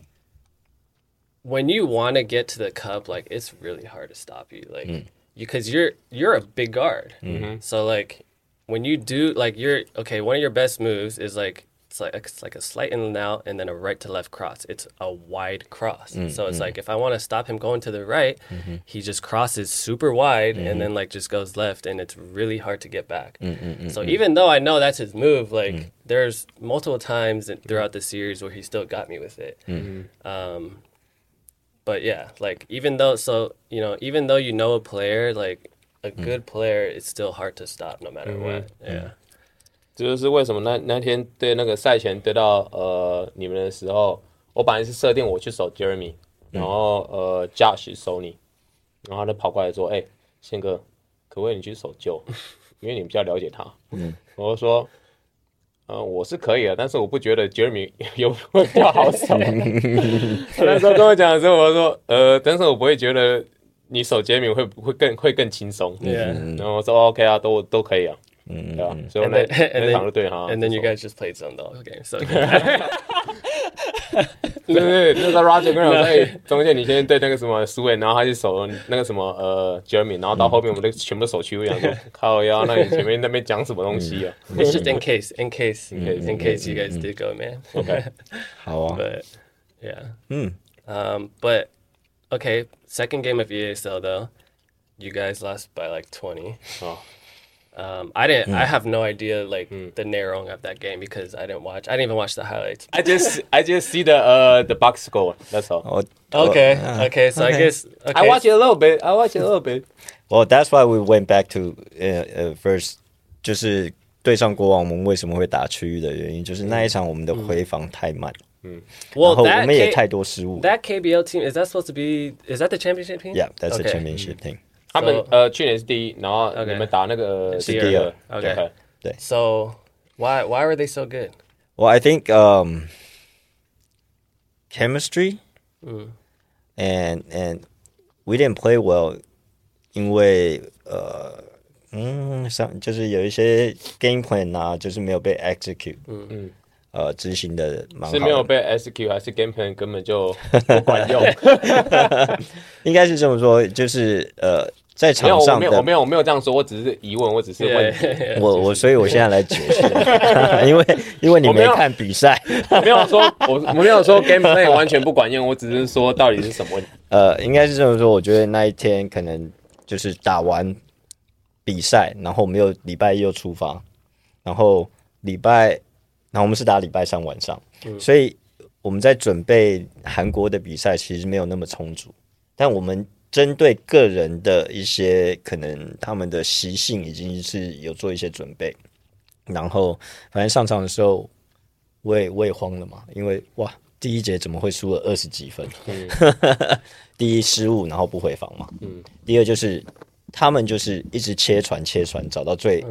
[1.43, 4.65] when you want to get to the cup, like it's really hard to stop you,
[4.71, 5.07] like
[5.39, 7.15] because you're you're a big guard.
[7.23, 7.61] Mm-hmm.
[7.61, 8.27] So like
[8.67, 12.15] when you do like you're okay, one of your best moves is like it's like
[12.15, 14.67] it's like a slight in and out and then a right to left cross.
[14.69, 16.13] It's a wide cross.
[16.13, 16.63] Mm, so it's mm.
[16.63, 18.77] like if I want to stop him going to the right, mm-hmm.
[18.85, 20.79] he just crosses super wide and mm-hmm.
[20.81, 23.39] then like just goes left and it's really hard to get back.
[23.41, 28.01] Mm, so even though I know that's his move, like there's multiple times throughout the
[28.01, 29.59] series where he still got me with it.
[30.27, 30.79] Um,
[31.88, 35.70] but yeah, like even though so you know even though you know a player, like
[36.02, 38.66] a good player, it's still hard to stop no matter what.
[38.84, 39.12] Yeah.
[39.96, 44.22] 这就是为什么那那天对那个赛前对到呃你们的时候，
[44.54, 46.16] 我本来是设定我去守 Jeremy，
[46.50, 48.38] 然后呃 Josh 守你，
[49.08, 50.04] 然后他就跑过来说：“哎，
[50.42, 50.78] 宪哥，
[51.30, 52.24] 可不可以你去守 Joe？
[52.80, 54.90] 因为你比较了解他。”嗯，我就说：“
[55.89, 59.37] 呃，我是可以的，但是我不觉得 Jeremy 有会比较好手。
[60.59, 63.45] ”那时候跟我讲的时候，我说：“呃，但是我不会觉得
[63.89, 65.97] 你守 Jeremy 会会更会更轻松。”
[66.57, 68.15] 然后我说：“OK 啊，都都可以啊。”
[68.51, 70.47] 嗯，对啊，所以我那那场就对哈。
[70.51, 71.75] And then you guys just played some though.
[71.83, 72.19] Okay, so
[74.75, 86.75] 对对对，那时候 Roger 跟我说：“哎，中间你先对那个什么苏伟，然后他去守那个什么呃 Jeremy，然后到后面我们就全部守区。”我想说：“靠呀，那你前面那边讲什么东西啊 it's just in case, in case, in case, in case you
[86.75, 86.95] Mm-hmm.
[86.95, 87.63] guys did go, man.
[87.75, 88.05] Okay.
[88.65, 89.23] 好啊，But
[89.83, 90.13] yeah.
[90.29, 90.55] Hmm.
[90.87, 91.69] Um, but
[92.31, 94.29] okay, second game of EASL though,
[94.99, 96.57] you guys lost by like twenty.
[96.81, 97.03] 好，
[97.78, 98.54] Um, I didn't.
[98.54, 99.90] I have no idea like Hmm.
[99.96, 101.88] the narrowing of that game because I didn't watch.
[101.88, 102.86] I didn't even watch the highlights.
[102.94, 105.34] I just I just see the uh the box score.
[105.52, 105.82] That's all.
[105.84, 106.76] 我 Okay.
[106.78, 107.32] uh, okay.
[107.32, 107.58] So I okay.
[107.66, 108.14] guess okay.
[108.14, 109.02] I watch it a little bit.
[109.02, 109.86] I watch it a little bit.
[110.30, 112.98] Well, that's why we went back to 呃呃 first，
[113.42, 118.32] 就是对上国王，我们为什么会打区域的原因，就是那一场我们的回防太慢，
[119.16, 120.62] Well, 然后我 that 们也 K- 太多失误。
[120.62, 122.36] that KBL team is that supposed to be?
[122.48, 123.34] Is that the championship team?
[123.34, 123.92] Yeah, that's the Okay.
[123.94, 124.60] championship team.
[124.92, 129.76] 他们 So- 呃去年是第一，然后 OK 你们打那个是第第二二 OK OK So
[130.18, 131.32] why why were they so good?
[131.76, 132.88] Well, I think um,
[134.70, 135.40] chemistry
[136.78, 137.62] and and
[138.26, 139.20] we didn't play well，
[139.94, 141.44] 因为呃
[141.92, 146.52] 嗯，像就是有一些 game plan 啊，就是没有被 execute，嗯嗯，
[146.91, 150.35] 呃，执行的蛮好的是没有被 SQ 还是 game plan 根本就
[150.67, 151.23] 不管用？
[152.85, 158.07] 应该是这么说，就是呃，在场上的我没有，我没有，我没有这样说，我只是疑问，我只是问 Yeah, 题。
[158.07, 159.83] yeah, 我我，所以我现在来解释，
[160.67, 160.85] 因为
[161.21, 166.89] 因为你没看比赛，我没有说，我我没有说 game plan 完全不管用，我只是说到底是什么问题。
[167.11, 168.11] 呃，应该是这么说。
[168.11, 169.51] 我觉得那一天可能
[169.87, 170.75] 就是打完
[171.65, 173.81] 比赛，然后没有礼拜一又出发，
[174.43, 174.89] 然后
[175.21, 175.79] 礼拜，
[176.39, 177.61] 然后我们是打礼拜三晚上，
[177.99, 178.37] 所以
[178.81, 182.15] 我们在准备韩国的比赛其实没有那么充足。
[182.55, 188.73] 但我们针对个人的一些可能他们的习性，已经是有做一些准备。
[189.47, 189.99] 然后
[190.31, 191.29] 反正上场的时候，
[192.03, 195.69] 我也我也慌了嘛，因为哇，第一节怎么会输了二十几分？
[197.19, 198.69] 第一失误，然后不回防嘛。
[198.81, 199.03] 嗯。
[199.27, 199.85] 第二就是
[200.31, 202.85] 他们就是一直切传切传，找到最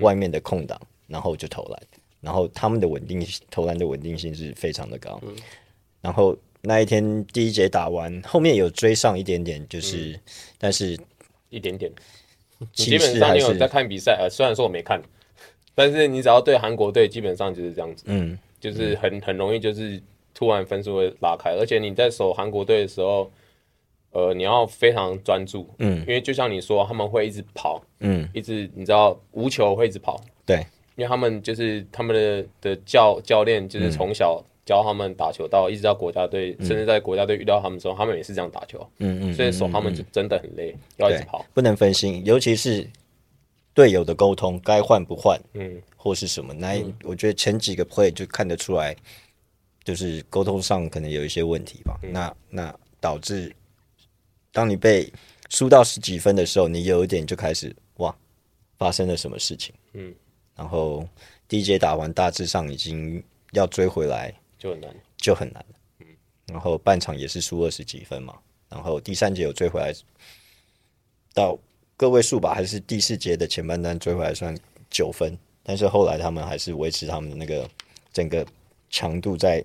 [0.00, 1.78] 外面的空档，然后就投篮。
[2.24, 5.20] 然后他们的稳定投篮的稳定性是非常的高。
[6.00, 10.18] 然后那一天第一节打完，后面有追上一点点，就是、
[10.58, 10.98] 但是
[11.50, 11.92] 一点点。
[12.72, 15.02] 基本上你有在看比赛，呃，虽然说我没看，
[15.74, 20.00] 但是你只要对韩国队，基本上就是这样子，嗯，就是很很容易就是
[20.32, 23.30] 突然分数会拉开，而且你在守韩国队的时候，
[24.12, 30.64] 呃，你要非常专注，嗯，因为就像你说，他们会一直跑，嗯，一直你知道无球会一直跑，对，
[30.96, 42.88] 因为他们就是他们的的教教练就是从小教他们打球到一直到国家队，甚至在国家队遇到他们的时候，他们也是这样打球，嗯嗯，所以守他们就真的很累，要一直跑，，不能分心，尤其是
[43.74, 48.96] 队友的沟通，该换不换，嗯，或是什么，那一我觉得前几个 play 就看得出来，
[49.82, 51.98] 就是沟通上可能有一些问题吧。
[52.02, 53.54] 那那导致，
[54.52, 55.12] 当你被
[55.50, 58.16] 输到十几分的时候，你有一点就开始哇，
[58.78, 59.74] 发生了什么事情？
[59.92, 60.14] 嗯，
[60.56, 61.06] 然后
[61.48, 64.94] 第一节打完，大致上已经要追回来就很难。
[65.16, 66.06] 就很难了。
[66.46, 68.38] 然后半场也是输二十几分嘛，
[68.68, 69.90] 然后第三节有追回来
[71.32, 71.58] 到
[71.96, 74.54] 个位数吧，还是第四节的前半段追回来算
[74.90, 77.66] 九分，但是后来他们还是维持他们的那个
[78.12, 78.46] 整个
[78.90, 79.64] 强度，在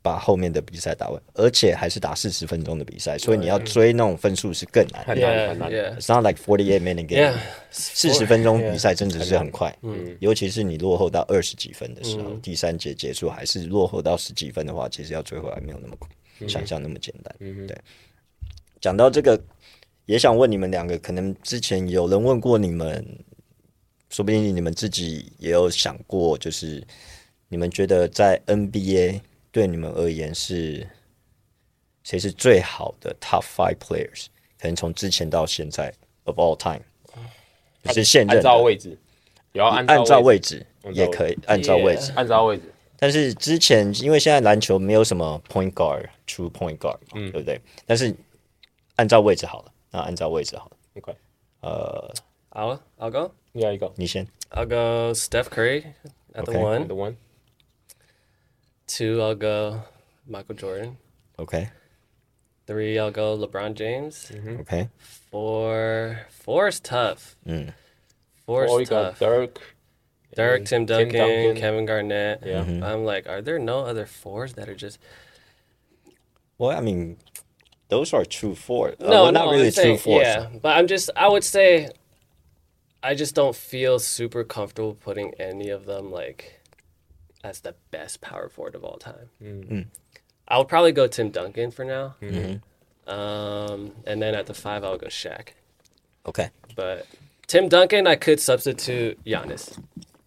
[0.00, 5.04] 把后面的比赛打完，而且还是打四十分钟的比赛，所以你要追那种分数是更难。
[5.04, 5.70] 很难很难。
[5.70, 7.34] It's not like forty eight minute game，yeah.
[7.70, 15.96] 四十分钟比赛真的是很快，嗯，尤其是你落后到二十几分的时候，第三节结束还是落后到十几分的话，其实要追回来没有那么
[16.48, 17.34] 想象那么简单。
[17.66, 17.76] 对，
[18.80, 19.40] 讲到这个，
[20.06, 23.04] 也想问你们两个，可能之前有人问过你们，
[24.10, 26.86] 说不定你们自己也有想过，就是
[27.48, 29.20] 你们觉得在 NBA
[29.52, 30.88] 对你们而言是
[32.02, 34.26] 谁是最好的 Top Five Players？
[34.58, 35.92] 可能从之前到现在
[36.24, 36.82] of all time，
[37.84, 38.58] 就是现任按照。
[38.58, 38.98] 位置，
[39.52, 42.62] 也要按按照位位置也可以按照位置按照位置。
[42.96, 47.60] 但是之前因为现在篮球没有什么 point guard、true point guard 嘛，对不对？
[47.84, 48.14] 但是
[48.96, 50.76] 按照位置好了，那按照位置好了。
[50.94, 51.14] OK，
[51.60, 52.14] 呃
[52.52, 53.32] ，I'll I'll go.
[53.50, 55.84] 你要一个你先 I'll go Steph Curry
[56.32, 57.16] at the one，the one.
[58.92, 59.84] Two, I'll go
[60.28, 60.98] Michael Jordan.
[61.38, 61.70] Okay.
[62.66, 64.30] Three, I'll go LeBron James.
[64.30, 64.60] Mm-hmm.
[64.60, 64.90] Okay.
[65.30, 67.34] Four, four is tough.
[67.48, 67.72] Mm.
[68.44, 69.18] Four is tough.
[69.18, 69.60] Dirk.
[70.36, 72.42] Dirk, Tim Duncan, Tim Duncan, Kevin Garnett.
[72.44, 72.64] Yeah.
[72.64, 72.84] Mm-hmm.
[72.84, 74.98] I'm like, are there no other fours that are just?
[76.58, 77.16] Well, I mean,
[77.88, 78.96] those are true fours.
[79.00, 80.26] Uh, no, uh, well, no not really saying, true fours.
[80.26, 81.88] Yeah, but I'm just, I would say,
[83.02, 86.60] I just don't feel super comfortable putting any of them like
[87.43, 89.29] as the best power forward of all time.
[89.41, 89.85] Mm.
[90.47, 92.59] I would probably go Tim Duncan for now, Mm-hmm.
[93.09, 95.49] um, and then at the five, I'll go Shaq.
[96.25, 97.05] OK， But
[97.47, 99.77] Tim Duncan, I could substitute Giannis.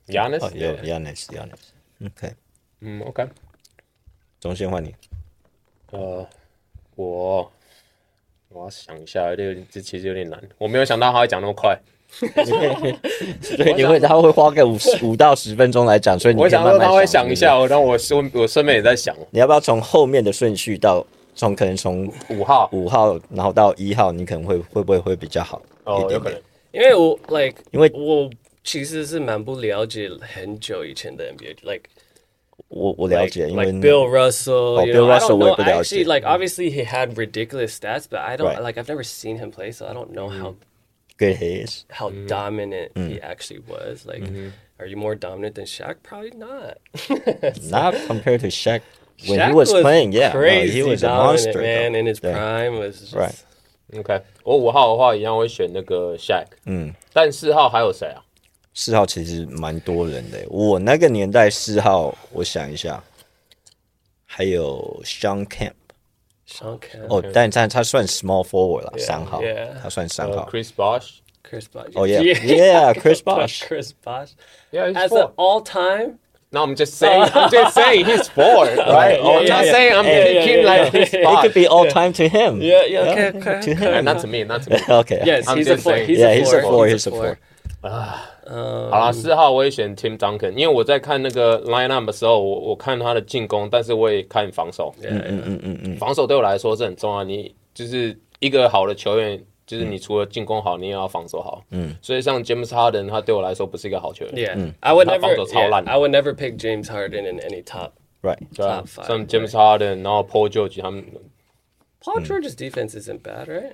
[0.08, 2.34] Giannis，哦，有 Yanis Yanis。OK，
[2.80, 3.28] 嗯，OK，
[4.40, 4.94] 中线换你。
[5.90, 6.26] 呃，
[6.96, 7.52] 我
[8.48, 11.78] 我要想一下，有点这其实有点难，我没有想到他会讲那么快。
[13.57, 21.05] 对，你会他会花个五十五到十分钟来讲，所以你我想说他会想一下，我然后我顺我顺便也在想你要不要从后面的顺序到
[21.35, 26.39] 从可能从五号五号，然后到一号，你可能会会不会会比较好哦，有可能？
[26.71, 28.29] 因为我 like 因为我
[28.63, 31.83] 其实是蛮不了解很久以前的 NBA like
[32.69, 34.77] 我我了 like, 解，因 like 为 Bill Russell.
[34.77, 38.35] Oh, you Bill Russell 我也不了 actually 解 like obviously he had ridiculous stats, but I
[38.37, 40.55] don't like I've never seen him play, so I don't know how
[41.18, 41.84] good he is。
[41.90, 44.06] how dominant he actually was.
[44.06, 44.24] Like,
[44.78, 45.96] are you more dominant than Shaq?
[46.02, 46.78] Probably not.
[47.70, 48.82] Not compared to Shaq
[49.26, 50.12] when Shaq he was, playing.
[50.12, 51.60] Yeah, no, crazy he was a dominant, monster.
[51.60, 51.92] man.
[51.92, 51.98] though.
[51.98, 53.34] In his 对 prime was just, Right.
[53.98, 58.22] OK，我五号的话一样会选那个 Shaq，嗯，但四号还有谁啊？
[58.72, 60.38] 四号其实蛮多人的。
[60.48, 63.02] 我那个年代四号，我想一下，
[64.24, 65.72] 还有 Sean Kemp。
[66.46, 69.68] Sean Kemp, 哦，但但他算 small forward 了， Yeah, 三号 yeah.
[69.82, 70.48] 他算三呃号。
[70.50, 71.18] ，Chris Bosh。
[71.42, 71.92] Chris Bosh.
[71.94, 73.62] Oh yeah, yeah, Chris Bosh.
[73.66, 74.30] Chris Bosh.
[74.72, 75.22] Yeah, he's As four.
[75.22, 76.18] an all-time,
[76.52, 77.30] No, I'm just saying.
[77.32, 79.20] I'm just saying he's four, right?
[79.22, 79.72] Yeah, I'm yeah, not yeah.
[79.72, 80.90] saying I'm Yeah, yeah, picking yeah, like yeah.
[80.90, 81.42] Chris It Bosh.
[81.42, 82.60] could be all time to him.
[82.60, 83.74] yeah, yeah, okay, okay, to okay.
[83.98, 84.04] him.
[84.04, 84.76] Not to me, not to me.
[84.88, 85.22] Okay.
[85.24, 85.92] Yes, I'm he's a just four.
[85.94, 86.08] saying.
[86.08, 86.58] He's Yeah, a he's four.
[86.58, 86.86] a four.
[86.88, 87.38] He's a four.
[88.46, 94.94] 好了，四号我也选 Tim Duncan，因为我在看那个 line up 的时候，我我看他的进攻，但是我也看防守。
[95.00, 95.98] Yeah, yeah.
[95.98, 97.24] 防守对我来说是很重要。
[97.24, 101.62] 你就是一个好的球员，就是你除了进攻好，你也要防守好。
[101.70, 104.34] 嗯，所以像 James Harden，他对我来说不是一个好球员。
[104.34, 105.20] Yeah, I would 他 never.
[105.20, 107.92] 防守超 yeah, 烂 I would never pick James Harden in any top.
[108.22, 108.38] Right.
[108.54, 111.04] 对啊 Top，five, 像 James Harden，然后 Paul George 他们
[112.02, 113.72] Paul George's defense isn't bad, right?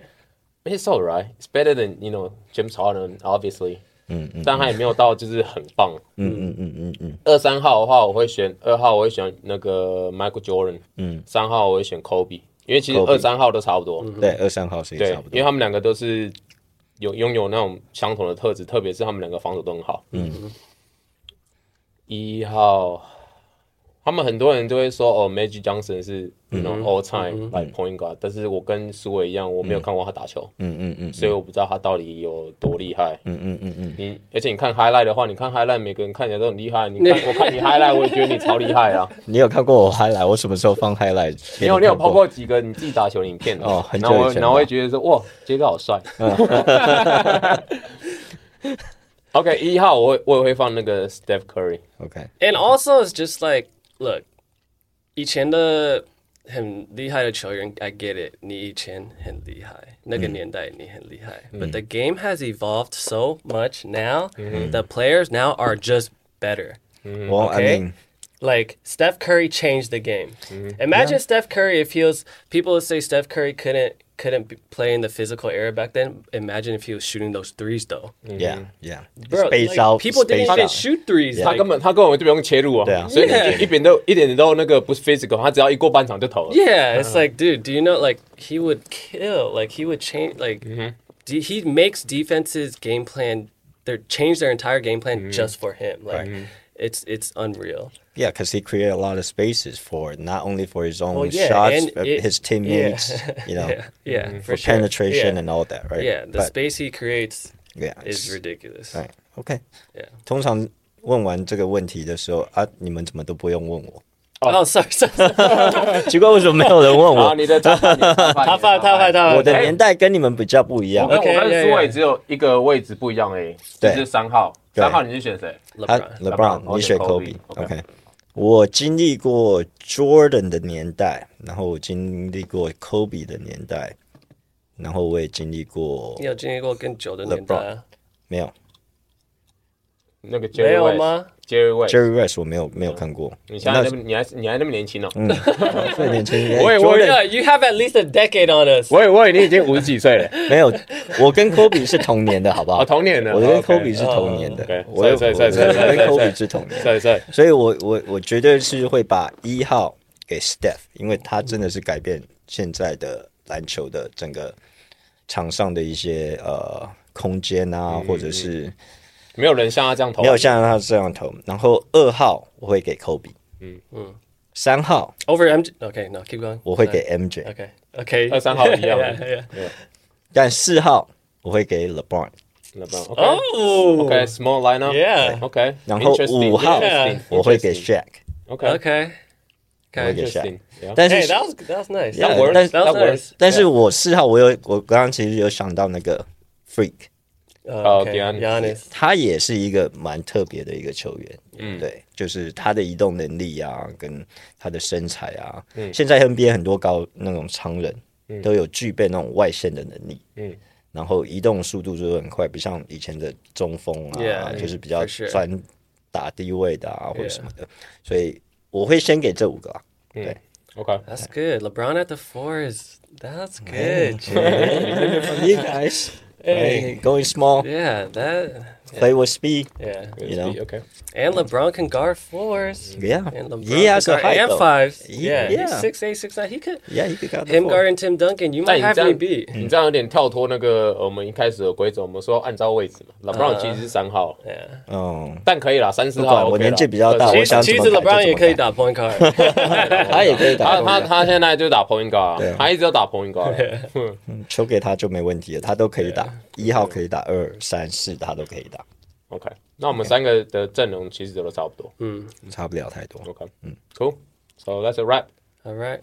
[0.65, 1.27] It's alright.
[1.39, 3.79] It's better than you know James Harden, obviously.
[4.12, 5.96] 嗯嗯，但他也没有到就是很棒。
[6.18, 7.18] 嗯嗯嗯嗯嗯。
[7.24, 10.80] 二三号的话，我会选二号，我会选那个 Michael Jordan。
[10.98, 11.24] 嗯。
[11.26, 14.04] 三号我会选 Kobe，因为其实二三号都差不多。
[14.20, 15.32] 对，二三号是对差不，多。
[15.32, 16.32] 因为他们两个都是
[17.00, 20.04] 有拥有那种相同的特质，特别是他们两个防守都很好。
[20.12, 20.52] 嗯。
[22.06, 23.02] 一号，
[24.04, 30.48] 他们很多人都会说哦，Magic Johnson 是那种 all time like point guard，但是我跟苏伟一样，我没有看过他打球。
[30.60, 33.18] 嗯嗯嗯所以我不知道他到底有多厉害。
[33.24, 33.96] 嗯嗯嗯嗯。
[33.98, 36.90] 你而且你看 highlight 的话，你看 highlight 每个人看起来都很厉害。
[36.92, 39.08] 你看我看你 highlight，我也觉得你超厉害啊。
[39.26, 40.28] 你有看过我 highlight？
[40.28, 41.38] 我什么时候放 highlight？
[41.62, 46.02] 你有你有抛过几个你自己打球的影片哦很久然后我以前吧然后会觉得说哇，杰哥好帅。
[49.34, 51.80] OK，一号我会我也会放那个 Steph Curry。
[52.00, 54.24] OK，And also, it's just like, look,
[55.16, 56.04] 以前的
[56.49, 58.35] 很厉害的球员, I get it.
[58.41, 59.75] 你以前很厉害，
[60.05, 61.43] 那个年代你很厉害。
[61.53, 64.29] But the game has evolved so much now.
[64.71, 66.09] The players now are just
[66.41, 66.75] better.
[67.05, 67.79] Well, I Okay.
[67.81, 67.93] mean,
[68.39, 70.33] Like Steph Curry changed the game.
[70.79, 72.25] Imagine Steph Curry if he was.
[72.51, 76.25] People would say Steph Curry couldn't couldn't be- play in the physical era back then.
[76.33, 78.13] Imagine if he was shooting those threes though.
[78.27, 79.01] yeah, yeah.
[79.29, 80.71] Bro, Space like, out, people didn't space even out.
[80.71, 81.43] shoot threes.
[81.43, 82.85] 他 like- 根本他根本就不用切入啊。
[82.87, 86.55] 对啊所以你 Yeah 一点都一点都那个不是 physical，他只要一过半场就投了。
[86.55, 90.39] Yeah, it's like, dude, do you know like he would kill, like he would change,
[90.39, 90.61] like
[91.27, 93.49] de- he makes defenses game plan,
[93.85, 95.99] they change their entire game plan just for him.
[96.05, 96.29] Like
[96.81, 97.91] it's it's unreal.
[98.15, 101.27] Yeah, because he created a lot of spaces for not only for his own Well,
[101.27, 103.13] yeah, shots, and but it- his teammates,
[103.47, 104.75] you know, Yeah, yeah, for for sure.
[104.75, 105.39] penetration yeah.
[105.41, 106.03] and all that, right?
[106.03, 108.95] yeah, the But, space he creates yeah, is it's- ridiculous.
[108.95, 109.11] Right.
[109.37, 109.61] OK，
[109.95, 110.09] Yeah.
[110.25, 110.67] 通常
[111.03, 114.03] 问完这个问题的时候啊，你们怎么都不用问我？
[114.41, 115.11] Oh, sorry, sorry.
[115.17, 116.11] sorry.
[116.11, 117.35] 奇怪，为什么没有人问好，我？
[117.35, 119.37] 你的 top five，你的 top five， Top five, top five, top five.
[119.37, 121.07] 我的年代跟你们比较不一样。
[121.07, 121.77] 我跟 OK，我跟 yeah, 苏 yeah.
[121.77, 124.53] 伟只有一个位置不一样而已，就对是三号。
[124.74, 125.60] 对三号你是选谁？
[125.86, 126.64] 他 LeBron.
[126.64, 127.64] LeBron，LeBron，你选 OK，Kobe，Kobe。
[127.64, 127.84] OK，
[128.34, 133.94] 我经历过 Jordan 的年代，然后我经历过 Kobe 的年代，
[134.78, 137.84] 然后我也经历过你有经历过更久的年代啊？
[138.28, 138.50] 没有
[140.22, 141.26] 那个没有吗？
[141.88, 145.10] Jerry Rice 我没有没有看过，你现在那那么你还你还那么年轻哦。
[145.16, 145.28] 嗯，
[145.96, 148.92] 最年轻， 我也我也 you have at least a decade on us.
[148.92, 150.72] 我以为你已经五十几岁了， 没有，
[151.20, 152.82] 我跟 Kobe 是同年的，好不好？
[152.82, 154.64] 哦，同年的，我跟 Kobe 是同年的。
[154.64, 159.96] OK，我跟帅 Kobe 是同年，所以我我我绝对是会把一号
[160.28, 164.54] 给 Steph，因为他真的是改变现在的篮球的整个
[165.28, 168.72] 场上的一些呃空间啊，或者是
[169.36, 171.34] 没有人像他这样投，没有像他这样投。
[171.46, 174.14] 然后二号我会给 Kobe，嗯嗯，
[174.54, 175.72] 三号 Over MJ.
[175.80, 176.60] Okay, no, keep going.
[176.64, 178.34] 我会给 MJ，Okay, okay.
[178.34, 179.00] 二三号一样.
[180.34, 181.10] 但四号
[181.42, 182.30] 我会给 LeBron，
[182.74, 183.22] 那不然 OK
[183.54, 184.00] Oh.
[184.02, 185.38] OK small lineup Yeah.
[185.42, 186.80] OK，然后五号
[187.30, 188.04] 我会给 interesting Shaq。
[188.48, 189.12] OK Okay.
[189.94, 190.32] 我会给 Okay.
[190.32, 192.18] Shaq interesting，yeah 但是 that was that was nice.
[192.18, 192.54] That works.
[192.54, 193.32] 但 That works.
[193.38, 196.26] 但是我四号我有我刚刚其实有想到那个
[196.74, 196.94] Freak。
[197.64, 198.16] Oh, okay.
[198.16, 198.42] Giannis.
[198.42, 198.82] Giannis.
[198.90, 204.26] 他也是一个蛮特别的一个球员，嗯对，就是他的移动能力啊，跟
[204.58, 207.94] 他的身材啊，嗯现在 NBA 很多高那种常人、
[208.42, 210.56] 都有具备那种外线的能力，嗯
[210.92, 215.62] 然后移动速度就是很快，不像以前的中锋啊 Yeah, 就是比较专
[216.12, 217.68] 打低位的啊或者什么的，
[218.04, 218.42] 所以
[218.72, 219.82] 我会先给这五个啊，
[220.14, 220.36] 对
[220.76, 221.64] ，OK，That's good.
[221.64, 222.96] LeBron at the fours.
[223.20, 224.24] That's good.
[225.48, 226.10] you guys
[226.44, 227.00] Hey.
[227.02, 228.81] going small Yeah, that.
[229.00, 230.06] Play with speed Yeah.
[230.20, 232.96] you know OK，And LeBron can guard fours.
[233.00, 234.58] yeah And LeBron he has can guard height and though.
[234.58, 235.06] fives.
[235.06, 235.68] He- yeah, yeah.
[235.68, 236.50] he's six eight, six nine.
[236.50, 237.72] He could yeah he could got the him four.
[237.74, 238.54] guarding Tim Duncan.
[238.54, 239.48] You might 你 have 这 me 样 beat.
[239.56, 244.94] 你这样有点跳脱那个呃我们一开始的规则，我们说按照位置嘛，LeBron 其实是三号，Yeah.
[244.94, 249.12] 嗯，但可以啦，三四号我年纪比较大对我想其实怎么改 LeBron 也可以打 point guard。
[250.12, 253.56] 他也可以打他他他现在就打 point guard，他一直都打 point guard，
[254.28, 258.86] 嗯球给他就没问题了，他都可以打，一号可以打，二三四他都可以打
[259.30, 263.22] ，OK，那我们三个的阵容其实都差不多嗯差不了太多。
[263.26, 265.26] ，OK，嗯，Cool，So that's a wrap。
[265.64, 266.02] All right.